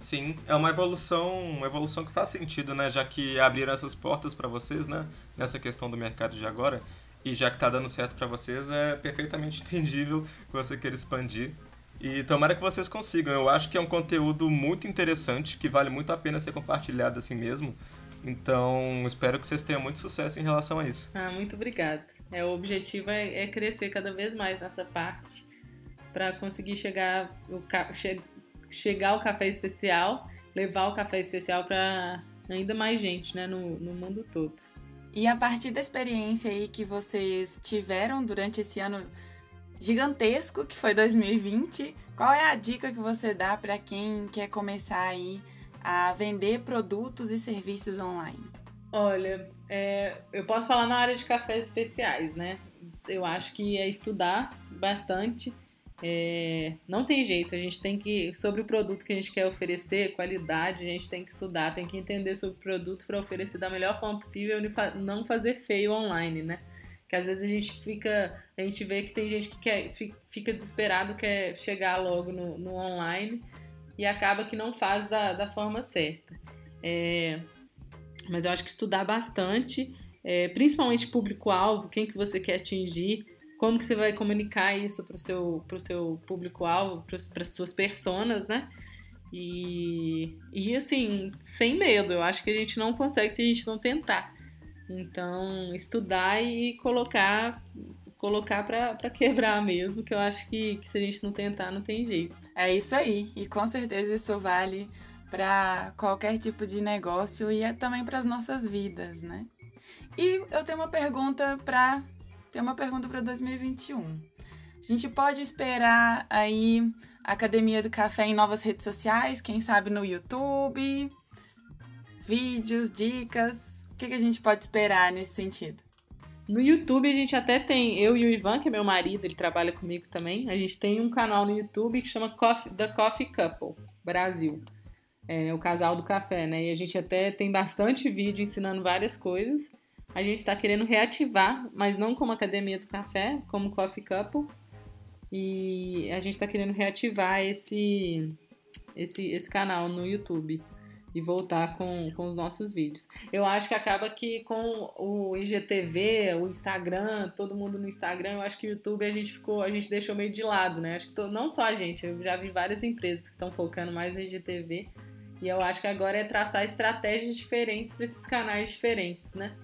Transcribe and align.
Sim, 0.00 0.34
é 0.46 0.54
uma 0.54 0.70
evolução, 0.70 1.38
uma 1.50 1.66
evolução 1.66 2.06
que 2.06 2.10
faz 2.10 2.30
sentido, 2.30 2.74
né? 2.74 2.90
Já 2.90 3.04
que 3.04 3.38
abriram 3.38 3.70
essas 3.70 3.94
portas 3.94 4.32
para 4.32 4.48
vocês, 4.48 4.86
né? 4.86 5.06
Nessa 5.36 5.58
questão 5.58 5.90
do 5.90 5.96
mercado 5.96 6.34
de 6.34 6.46
agora. 6.46 6.80
E 7.22 7.34
já 7.34 7.50
que 7.50 7.58
tá 7.58 7.68
dando 7.68 7.86
certo 7.86 8.16
para 8.16 8.26
vocês, 8.26 8.70
é 8.70 8.96
perfeitamente 8.96 9.60
entendível 9.62 10.22
que 10.46 10.52
você 10.52 10.78
queira 10.78 10.96
expandir. 10.96 11.52
E 12.00 12.24
tomara 12.24 12.54
que 12.54 12.62
vocês 12.62 12.88
consigam. 12.88 13.32
Eu 13.34 13.48
acho 13.48 13.68
que 13.68 13.76
é 13.76 13.80
um 13.80 13.86
conteúdo 13.86 14.50
muito 14.50 14.88
interessante, 14.88 15.58
que 15.58 15.68
vale 15.68 15.90
muito 15.90 16.10
a 16.10 16.16
pena 16.16 16.40
ser 16.40 16.52
compartilhado 16.52 17.18
assim 17.18 17.34
mesmo. 17.34 17.76
Então, 18.24 19.04
espero 19.06 19.38
que 19.38 19.46
vocês 19.46 19.62
tenham 19.62 19.82
muito 19.82 19.98
sucesso 19.98 20.40
em 20.40 20.42
relação 20.42 20.78
a 20.78 20.88
isso. 20.88 21.10
Ah, 21.14 21.30
muito 21.30 21.54
obrigada. 21.54 22.04
É, 22.32 22.44
o 22.44 22.54
objetivo 22.54 23.10
é, 23.10 23.44
é 23.44 23.46
crescer 23.46 23.90
cada 23.90 24.12
vez 24.12 24.34
mais 24.34 24.60
nessa 24.60 24.84
parte 24.84 25.46
para 26.12 26.32
conseguir 26.32 26.76
chegar 26.76 27.34
o, 27.48 27.62
che, 27.94 28.20
chegar 28.70 29.16
o 29.16 29.20
café 29.20 29.46
especial, 29.48 30.28
levar 30.54 30.88
o 30.88 30.94
café 30.94 31.20
especial 31.20 31.64
para 31.64 32.22
ainda 32.48 32.74
mais 32.74 33.00
gente, 33.00 33.34
né, 33.36 33.46
no, 33.46 33.78
no 33.78 33.94
mundo 33.94 34.26
todo. 34.32 34.56
E 35.14 35.26
a 35.26 35.36
partir 35.36 35.70
da 35.70 35.80
experiência 35.80 36.50
aí 36.50 36.68
que 36.68 36.84
vocês 36.84 37.60
tiveram 37.62 38.24
durante 38.24 38.62
esse 38.62 38.80
ano 38.80 39.04
gigantesco 39.78 40.64
que 40.64 40.76
foi 40.76 40.94
2020, 40.94 41.94
qual 42.16 42.32
é 42.32 42.50
a 42.50 42.54
dica 42.54 42.90
que 42.90 42.98
você 42.98 43.34
dá 43.34 43.56
para 43.56 43.78
quem 43.78 44.28
quer 44.28 44.48
começar 44.48 45.08
aí 45.08 45.42
a 45.82 46.12
vender 46.14 46.60
produtos 46.60 47.30
e 47.30 47.38
serviços 47.38 47.98
online? 47.98 48.42
Olha, 48.90 49.50
é, 49.74 50.18
eu 50.34 50.44
posso 50.44 50.66
falar 50.66 50.86
na 50.86 50.96
área 50.96 51.16
de 51.16 51.24
cafés 51.24 51.64
especiais, 51.64 52.36
né? 52.36 52.58
Eu 53.08 53.24
acho 53.24 53.54
que 53.54 53.78
é 53.78 53.88
estudar 53.88 54.50
bastante. 54.70 55.50
É, 56.02 56.74
não 56.86 57.06
tem 57.06 57.24
jeito, 57.24 57.54
a 57.54 57.58
gente 57.58 57.80
tem 57.80 57.98
que, 57.98 58.34
sobre 58.34 58.60
o 58.60 58.66
produto 58.66 59.02
que 59.02 59.14
a 59.14 59.16
gente 59.16 59.32
quer 59.32 59.46
oferecer, 59.46 60.12
qualidade, 60.12 60.84
a 60.84 60.88
gente 60.88 61.08
tem 61.08 61.24
que 61.24 61.30
estudar, 61.30 61.74
tem 61.74 61.86
que 61.86 61.96
entender 61.96 62.36
sobre 62.36 62.56
o 62.56 62.60
produto 62.60 63.06
para 63.06 63.18
oferecer 63.18 63.56
da 63.56 63.70
melhor 63.70 63.98
forma 63.98 64.18
possível 64.18 64.60
e 64.60 64.98
não 64.98 65.24
fazer 65.24 65.62
feio 65.62 65.92
online, 65.92 66.42
né? 66.42 66.60
Que 67.08 67.16
às 67.16 67.24
vezes 67.24 67.42
a 67.42 67.48
gente 67.48 67.82
fica, 67.82 68.44
a 68.58 68.60
gente 68.60 68.84
vê 68.84 69.04
que 69.04 69.14
tem 69.14 69.26
gente 69.30 69.48
que 69.48 69.58
quer, 69.58 69.90
fica 70.28 70.52
desesperado, 70.52 71.14
quer 71.14 71.56
chegar 71.56 71.96
logo 71.96 72.30
no, 72.30 72.58
no 72.58 72.74
online 72.74 73.42
e 73.96 74.04
acaba 74.04 74.44
que 74.44 74.54
não 74.54 74.70
faz 74.70 75.08
da, 75.08 75.32
da 75.32 75.50
forma 75.50 75.80
certa. 75.80 76.38
É, 76.82 77.40
mas 78.30 78.44
eu 78.44 78.50
acho 78.50 78.64
que 78.64 78.70
estudar 78.70 79.04
bastante, 79.04 79.94
é, 80.24 80.48
principalmente 80.48 81.08
público-alvo, 81.08 81.88
quem 81.88 82.06
que 82.06 82.16
você 82.16 82.38
quer 82.38 82.56
atingir, 82.56 83.26
como 83.58 83.78
que 83.78 83.84
você 83.84 83.94
vai 83.94 84.12
comunicar 84.12 84.76
isso 84.76 85.04
para 85.04 85.16
o 85.16 85.18
seu, 85.18 85.64
pro 85.68 85.78
seu 85.78 86.20
público-alvo, 86.26 87.04
para 87.06 87.42
as 87.42 87.48
suas 87.48 87.72
personas, 87.72 88.46
né? 88.48 88.68
E, 89.32 90.36
e 90.52 90.76
assim, 90.76 91.32
sem 91.40 91.78
medo, 91.78 92.12
eu 92.12 92.22
acho 92.22 92.44
que 92.44 92.50
a 92.50 92.56
gente 92.56 92.78
não 92.78 92.92
consegue 92.92 93.34
se 93.34 93.40
a 93.40 93.44
gente 93.44 93.66
não 93.66 93.78
tentar. 93.78 94.34
Então, 94.90 95.74
estudar 95.74 96.42
e 96.42 96.74
colocar 96.74 97.62
colocar 98.22 98.62
para 98.62 99.10
quebrar 99.10 99.60
mesmo, 99.64 100.04
que 100.04 100.14
eu 100.14 100.18
acho 100.18 100.48
que, 100.48 100.76
que 100.76 100.88
se 100.88 100.96
a 100.96 101.00
gente 101.00 101.20
não 101.24 101.32
tentar, 101.32 101.72
não 101.72 101.82
tem 101.82 102.06
jeito. 102.06 102.36
É 102.54 102.72
isso 102.72 102.94
aí, 102.94 103.32
e 103.34 103.48
com 103.48 103.66
certeza 103.66 104.14
isso 104.14 104.38
vale 104.38 104.88
para 105.32 105.94
qualquer 105.96 106.36
tipo 106.36 106.66
de 106.66 106.82
negócio 106.82 107.50
e 107.50 107.62
é 107.62 107.72
também 107.72 108.04
para 108.04 108.18
as 108.18 108.26
nossas 108.26 108.68
vidas, 108.68 109.22
né? 109.22 109.46
E 110.18 110.44
eu 110.50 110.62
tenho 110.62 110.76
uma 110.76 110.88
pergunta 110.88 111.58
para 111.64 112.02
tenho 112.52 112.62
uma 112.62 112.74
pergunta 112.74 113.08
para 113.08 113.22
2021. 113.22 113.98
A 113.98 114.86
gente 114.86 115.08
pode 115.08 115.40
esperar 115.40 116.26
aí 116.28 116.92
a 117.24 117.32
Academia 117.32 117.82
do 117.82 117.88
Café 117.88 118.26
em 118.26 118.34
novas 118.34 118.62
redes 118.62 118.84
sociais, 118.84 119.40
quem 119.40 119.58
sabe 119.58 119.88
no 119.88 120.04
YouTube, 120.04 121.10
vídeos, 122.26 122.90
dicas. 122.90 123.82
O 123.92 123.96
que, 123.96 124.08
que 124.08 124.14
a 124.14 124.18
gente 124.18 124.38
pode 124.38 124.64
esperar 124.64 125.10
nesse 125.12 125.32
sentido? 125.32 125.82
No 126.46 126.60
YouTube 126.60 127.08
a 127.08 127.14
gente 127.14 127.34
até 127.34 127.58
tem, 127.58 127.98
eu 127.98 128.14
e 128.18 128.26
o 128.26 128.28
Ivan, 128.28 128.58
que 128.58 128.68
é 128.68 128.70
meu 128.70 128.84
marido, 128.84 129.24
ele 129.24 129.34
trabalha 129.34 129.72
comigo 129.72 130.06
também. 130.10 130.50
A 130.50 130.56
gente 130.58 130.78
tem 130.78 131.00
um 131.00 131.08
canal 131.08 131.46
no 131.46 131.56
YouTube 131.56 132.02
que 132.02 132.08
chama 132.08 132.28
Coffee, 132.28 132.70
The 132.74 132.88
Coffee 132.88 133.32
Couple 133.32 133.82
Brasil 134.04 134.62
é, 135.28 135.52
o 135.54 135.58
casal 135.58 135.96
do 135.96 136.02
café, 136.02 136.46
né? 136.46 136.64
E 136.64 136.70
a 136.70 136.74
gente 136.74 136.96
até 136.98 137.30
tem 137.30 137.50
bastante 137.50 138.10
vídeo 138.10 138.42
ensinando 138.42 138.82
várias 138.82 139.16
coisas. 139.16 139.70
A 140.14 140.22
gente 140.22 140.38
está 140.38 140.54
querendo 140.54 140.84
reativar, 140.84 141.68
mas 141.72 141.96
não 141.96 142.14
como 142.14 142.32
Academia 142.32 142.78
do 142.78 142.86
Café, 142.86 143.40
como 143.48 143.70
Coffee 143.70 144.04
Couple. 144.04 144.46
E 145.30 146.10
a 146.12 146.20
gente 146.20 146.34
está 146.34 146.46
querendo 146.46 146.72
reativar 146.72 147.40
esse, 147.40 148.28
esse, 148.94 149.28
esse 149.28 149.48
canal 149.48 149.88
no 149.88 150.04
YouTube 150.04 150.60
e 151.14 151.20
voltar 151.20 151.76
com, 151.76 152.08
com 152.14 152.28
os 152.28 152.34
nossos 152.34 152.72
vídeos. 152.72 153.06
Eu 153.32 153.44
acho 153.44 153.68
que 153.68 153.74
acaba 153.74 154.08
que 154.10 154.40
com 154.40 154.92
o 154.98 155.36
IGTV, 155.36 156.34
o 156.34 156.48
Instagram, 156.48 157.30
todo 157.30 157.54
mundo 157.54 157.78
no 157.78 157.86
Instagram, 157.88 158.34
eu 158.34 158.42
acho 158.42 158.58
que 158.58 158.66
o 158.66 158.70
YouTube 158.70 159.04
a 159.04 159.10
gente 159.10 159.32
ficou, 159.32 159.62
a 159.62 159.70
gente 159.70 159.88
deixou 159.88 160.14
meio 160.14 160.30
de 160.30 160.42
lado, 160.42 160.80
né? 160.80 160.96
Acho 160.96 161.12
que 161.12 161.20
não 161.28 161.48
só 161.48 161.64
a 161.64 161.74
gente, 161.74 162.04
eu 162.04 162.22
já 162.22 162.36
vi 162.36 162.50
várias 162.50 162.82
empresas 162.82 163.26
que 163.26 163.34
estão 163.34 163.50
focando 163.50 163.92
mais 163.92 164.14
no 164.14 164.20
IGTV 164.20 164.88
e 165.42 165.48
eu 165.48 165.60
acho 165.60 165.80
que 165.80 165.88
agora 165.88 166.16
é 166.16 166.22
traçar 166.22 166.64
estratégias 166.64 167.36
diferentes 167.36 167.96
para 167.96 168.04
esses 168.04 168.24
canais 168.24 168.70
diferentes, 168.70 169.34
né? 169.34 169.56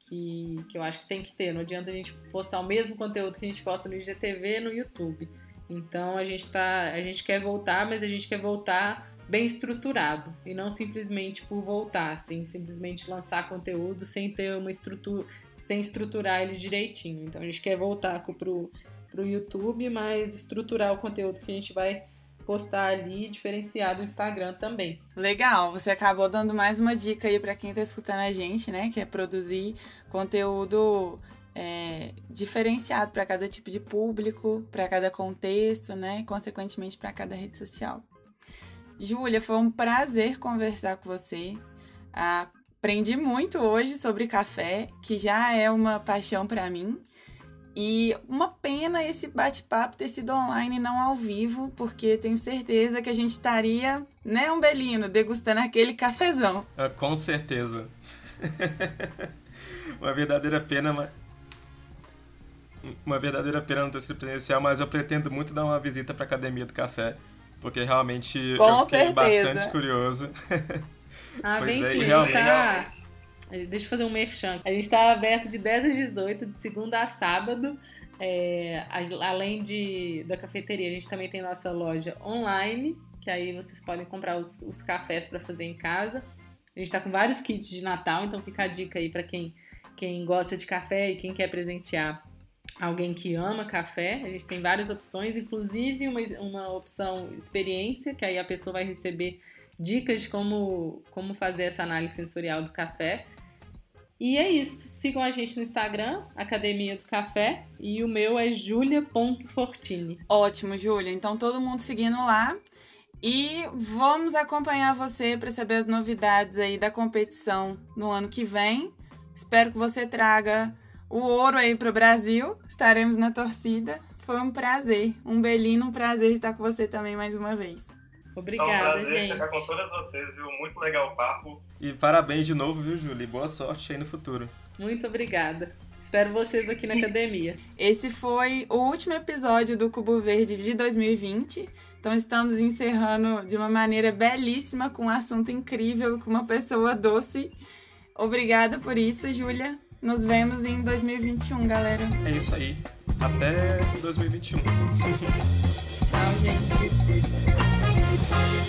Que, 0.00 0.62
que 0.68 0.76
eu 0.76 0.82
acho 0.82 1.00
que 1.00 1.08
tem 1.08 1.22
que 1.22 1.32
ter. 1.32 1.54
Não 1.54 1.62
adianta 1.62 1.88
a 1.88 1.92
gente 1.94 2.12
postar 2.30 2.60
o 2.60 2.66
mesmo 2.66 2.94
conteúdo 2.94 3.38
que 3.38 3.46
a 3.46 3.48
gente 3.48 3.62
posta 3.62 3.88
no 3.88 3.94
IGTV 3.94 4.60
no 4.60 4.70
YouTube. 4.70 5.26
Então 5.70 6.18
a 6.18 6.24
gente 6.24 6.52
tá. 6.52 6.92
A 6.92 7.00
gente 7.00 7.24
quer 7.24 7.40
voltar, 7.40 7.88
mas 7.88 8.02
a 8.02 8.06
gente 8.06 8.28
quer 8.28 8.38
voltar 8.38 9.10
bem 9.26 9.46
estruturado. 9.46 10.36
E 10.44 10.52
não 10.52 10.70
simplesmente 10.70 11.42
por 11.46 11.62
voltar, 11.62 12.12
assim, 12.12 12.44
simplesmente 12.44 13.10
lançar 13.10 13.48
conteúdo 13.48 14.04
sem 14.04 14.34
ter 14.34 14.54
uma 14.54 14.70
estrutura. 14.70 15.26
sem 15.62 15.80
estruturar 15.80 16.42
ele 16.42 16.56
direitinho. 16.56 17.24
Então 17.24 17.40
a 17.40 17.44
gente 17.46 17.62
quer 17.62 17.78
voltar 17.78 18.22
pro, 18.22 18.70
pro 19.10 19.26
YouTube, 19.26 19.88
mas 19.88 20.34
estruturar 20.34 20.92
o 20.92 20.98
conteúdo 20.98 21.40
que 21.40 21.50
a 21.50 21.54
gente 21.54 21.72
vai 21.72 22.04
postar 22.46 22.86
ali 22.86 23.28
diferenciado 23.28 23.98
no 23.98 24.04
Instagram 24.04 24.54
também. 24.54 25.00
Legal, 25.16 25.72
você 25.72 25.90
acabou 25.90 26.28
dando 26.28 26.54
mais 26.54 26.78
uma 26.78 26.94
dica 26.94 27.26
aí 27.26 27.40
para 27.40 27.56
quem 27.56 27.70
está 27.70 27.82
escutando 27.82 28.20
a 28.20 28.30
gente, 28.30 28.70
né? 28.70 28.88
Que 28.94 29.00
é 29.00 29.04
produzir 29.04 29.74
conteúdo 30.08 31.18
é, 31.54 32.12
diferenciado 32.30 33.10
para 33.10 33.26
cada 33.26 33.48
tipo 33.48 33.68
de 33.68 33.80
público, 33.80 34.64
para 34.70 34.86
cada 34.86 35.10
contexto, 35.10 35.96
né? 35.96 36.20
E, 36.20 36.24
consequentemente, 36.24 36.96
para 36.96 37.12
cada 37.12 37.34
rede 37.34 37.58
social. 37.58 38.02
Júlia, 38.98 39.40
foi 39.40 39.56
um 39.56 39.70
prazer 39.70 40.38
conversar 40.38 40.96
com 40.96 41.08
você. 41.10 41.58
Aprendi 42.12 43.16
muito 43.16 43.58
hoje 43.58 43.96
sobre 43.96 44.28
café, 44.28 44.88
que 45.02 45.18
já 45.18 45.52
é 45.52 45.70
uma 45.70 45.98
paixão 45.98 46.46
para 46.46 46.70
mim. 46.70 46.96
E 47.78 48.16
uma 48.26 48.48
pena 48.48 49.04
esse 49.04 49.28
bate-papo 49.28 49.98
ter 49.98 50.08
sido 50.08 50.32
online 50.32 50.76
e 50.76 50.80
não 50.80 50.98
ao 50.98 51.14
vivo, 51.14 51.70
porque 51.76 52.16
tenho 52.16 52.36
certeza 52.36 53.02
que 53.02 53.10
a 53.10 53.12
gente 53.12 53.30
estaria, 53.32 54.02
né, 54.24 54.50
Umbelino, 54.50 55.10
degustando 55.10 55.60
aquele 55.60 55.92
cafezão. 55.92 56.64
Ah, 56.76 56.88
com 56.88 57.14
certeza. 57.14 57.86
uma 60.00 60.14
verdadeira 60.14 60.58
pena, 60.58 60.92
mas. 60.92 61.10
uma 63.04 63.18
verdadeira 63.18 63.60
pena 63.60 63.82
não 63.82 63.90
ter 63.90 64.00
sido 64.00 64.14
presencial, 64.16 64.58
mas 64.60 64.80
eu 64.80 64.86
pretendo 64.86 65.30
muito 65.30 65.52
dar 65.52 65.64
uma 65.66 65.78
visita 65.78 66.14
para 66.14 66.24
a 66.24 66.26
Academia 66.26 66.64
do 66.64 66.72
Café, 66.72 67.14
porque 67.60 67.82
realmente 67.84 68.54
Com 68.56 68.68
eu 68.68 68.84
fiquei 68.86 68.98
certeza. 69.12 69.14
bastante 69.54 69.70
curioso. 69.70 70.30
Ah, 71.42 71.56
Pois 71.58 71.70
vem 71.78 71.84
é, 71.84 71.92
sim, 71.92 71.98
e 71.98 72.04
realmente- 72.04 72.32
tá... 72.32 72.90
Deixa 73.50 73.86
eu 73.86 73.90
fazer 73.90 74.04
um 74.04 74.10
merchan. 74.10 74.60
A 74.64 74.70
gente 74.70 74.88
tá 74.88 75.12
aberto 75.12 75.48
de 75.48 75.58
10 75.58 75.84
às 75.84 75.94
18, 75.94 76.46
de 76.46 76.58
segunda 76.58 77.02
a 77.02 77.06
sábado. 77.06 77.78
É, 78.18 78.84
além 78.88 79.62
de, 79.62 80.24
da 80.26 80.36
cafeteria, 80.36 80.88
a 80.88 80.92
gente 80.92 81.08
também 81.08 81.28
tem 81.28 81.42
nossa 81.42 81.70
loja 81.70 82.16
online, 82.24 82.96
que 83.20 83.30
aí 83.30 83.54
vocês 83.54 83.80
podem 83.80 84.06
comprar 84.06 84.36
os, 84.36 84.60
os 84.62 84.82
cafés 84.82 85.28
para 85.28 85.38
fazer 85.38 85.64
em 85.64 85.74
casa. 85.74 86.24
A 86.74 86.78
gente 86.78 86.90
tá 86.90 87.00
com 87.00 87.10
vários 87.10 87.40
kits 87.40 87.68
de 87.68 87.82
Natal, 87.82 88.24
então 88.24 88.42
fica 88.42 88.64
a 88.64 88.66
dica 88.66 88.98
aí 88.98 89.10
para 89.10 89.22
quem, 89.22 89.54
quem 89.96 90.24
gosta 90.24 90.56
de 90.56 90.66
café 90.66 91.10
e 91.10 91.16
quem 91.16 91.32
quer 91.32 91.48
presentear 91.48 92.22
alguém 92.80 93.14
que 93.14 93.34
ama 93.34 93.64
café. 93.64 94.22
A 94.24 94.28
gente 94.28 94.46
tem 94.46 94.60
várias 94.60 94.90
opções, 94.90 95.36
inclusive 95.36 96.08
uma, 96.08 96.20
uma 96.40 96.72
opção 96.72 97.32
experiência, 97.36 98.14
que 98.14 98.24
aí 98.24 98.38
a 98.38 98.44
pessoa 98.44 98.74
vai 98.74 98.84
receber 98.84 99.40
dicas 99.78 100.22
de 100.22 100.28
como, 100.28 101.02
como 101.10 101.34
fazer 101.34 101.64
essa 101.64 101.82
análise 101.82 102.14
sensorial 102.14 102.62
do 102.62 102.72
café. 102.72 103.26
E 104.18 104.38
é 104.38 104.50
isso. 104.50 104.88
Sigam 104.88 105.22
a 105.22 105.30
gente 105.30 105.56
no 105.56 105.62
Instagram, 105.62 106.24
Academia 106.34 106.96
do 106.96 107.04
Café, 107.04 107.66
e 107.78 108.02
o 108.02 108.08
meu 108.08 108.38
é 108.38 108.52
julia.fortini. 108.52 110.18
Ótimo, 110.28 110.76
Júlia. 110.76 111.12
Então 111.12 111.36
todo 111.36 111.60
mundo 111.60 111.80
seguindo 111.80 112.16
lá. 112.16 112.56
E 113.22 113.64
vamos 113.74 114.34
acompanhar 114.34 114.94
você 114.94 115.36
para 115.36 115.50
saber 115.50 115.76
as 115.76 115.86
novidades 115.86 116.58
aí 116.58 116.78
da 116.78 116.90
competição 116.90 117.78
no 117.96 118.10
ano 118.10 118.28
que 118.28 118.44
vem. 118.44 118.92
Espero 119.34 119.72
que 119.72 119.78
você 119.78 120.06
traga 120.06 120.74
o 121.08 121.18
ouro 121.18 121.56
aí 121.56 121.74
pro 121.74 121.92
Brasil. 121.92 122.56
Estaremos 122.68 123.16
na 123.16 123.30
torcida. 123.30 123.98
Foi 124.16 124.40
um 124.40 124.50
prazer, 124.50 125.14
um 125.24 125.40
belino 125.40 125.86
um 125.86 125.92
prazer 125.92 126.32
estar 126.32 126.52
com 126.54 126.62
você 126.62 126.88
também 126.88 127.16
mais 127.16 127.36
uma 127.36 127.54
vez. 127.54 127.88
É 128.36 128.38
um 128.38 128.42
Obrigada, 128.42 128.90
prazer 128.92 129.22
gente. 129.22 129.32
ficar 129.32 129.48
com 129.48 129.60
todas 129.66 129.88
vocês, 129.88 130.34
viu? 130.34 130.46
Muito 130.58 130.78
legal 130.78 131.08
o 131.08 131.16
papo. 131.16 131.62
E 131.80 131.92
parabéns 131.94 132.44
de 132.44 132.54
novo, 132.54 132.82
viu, 132.82 132.96
Julie? 132.96 133.26
Boa 133.26 133.48
sorte 133.48 133.92
aí 133.92 133.98
no 133.98 134.04
futuro. 134.04 134.48
Muito 134.78 135.06
obrigada. 135.06 135.74
Espero 136.02 136.32
vocês 136.32 136.68
aqui 136.68 136.86
na 136.86 136.94
academia. 136.94 137.56
Esse 137.78 138.10
foi 138.10 138.66
o 138.68 138.76
último 138.76 139.14
episódio 139.14 139.76
do 139.76 139.88
Cubo 139.88 140.20
Verde 140.20 140.62
de 140.62 140.74
2020. 140.74 141.68
Então 141.98 142.14
estamos 142.14 142.58
encerrando 142.58 143.44
de 143.48 143.56
uma 143.56 143.68
maneira 143.68 144.12
belíssima, 144.12 144.90
com 144.90 145.06
um 145.06 145.10
assunto 145.10 145.50
incrível, 145.50 146.18
com 146.20 146.30
uma 146.30 146.46
pessoa 146.46 146.94
doce. 146.94 147.50
Obrigada 148.14 148.78
por 148.78 148.96
isso, 148.98 149.32
Júlia. 149.32 149.78
Nos 150.00 150.24
vemos 150.24 150.64
em 150.64 150.82
2021, 150.82 151.66
galera. 151.66 152.04
É 152.26 152.30
isso 152.30 152.54
aí. 152.54 152.76
Até 153.18 153.78
2021. 154.00 154.58
Tchau, 154.60 156.36
gente. 156.40 157.55
Thank 158.28 158.60
you. 158.60 158.65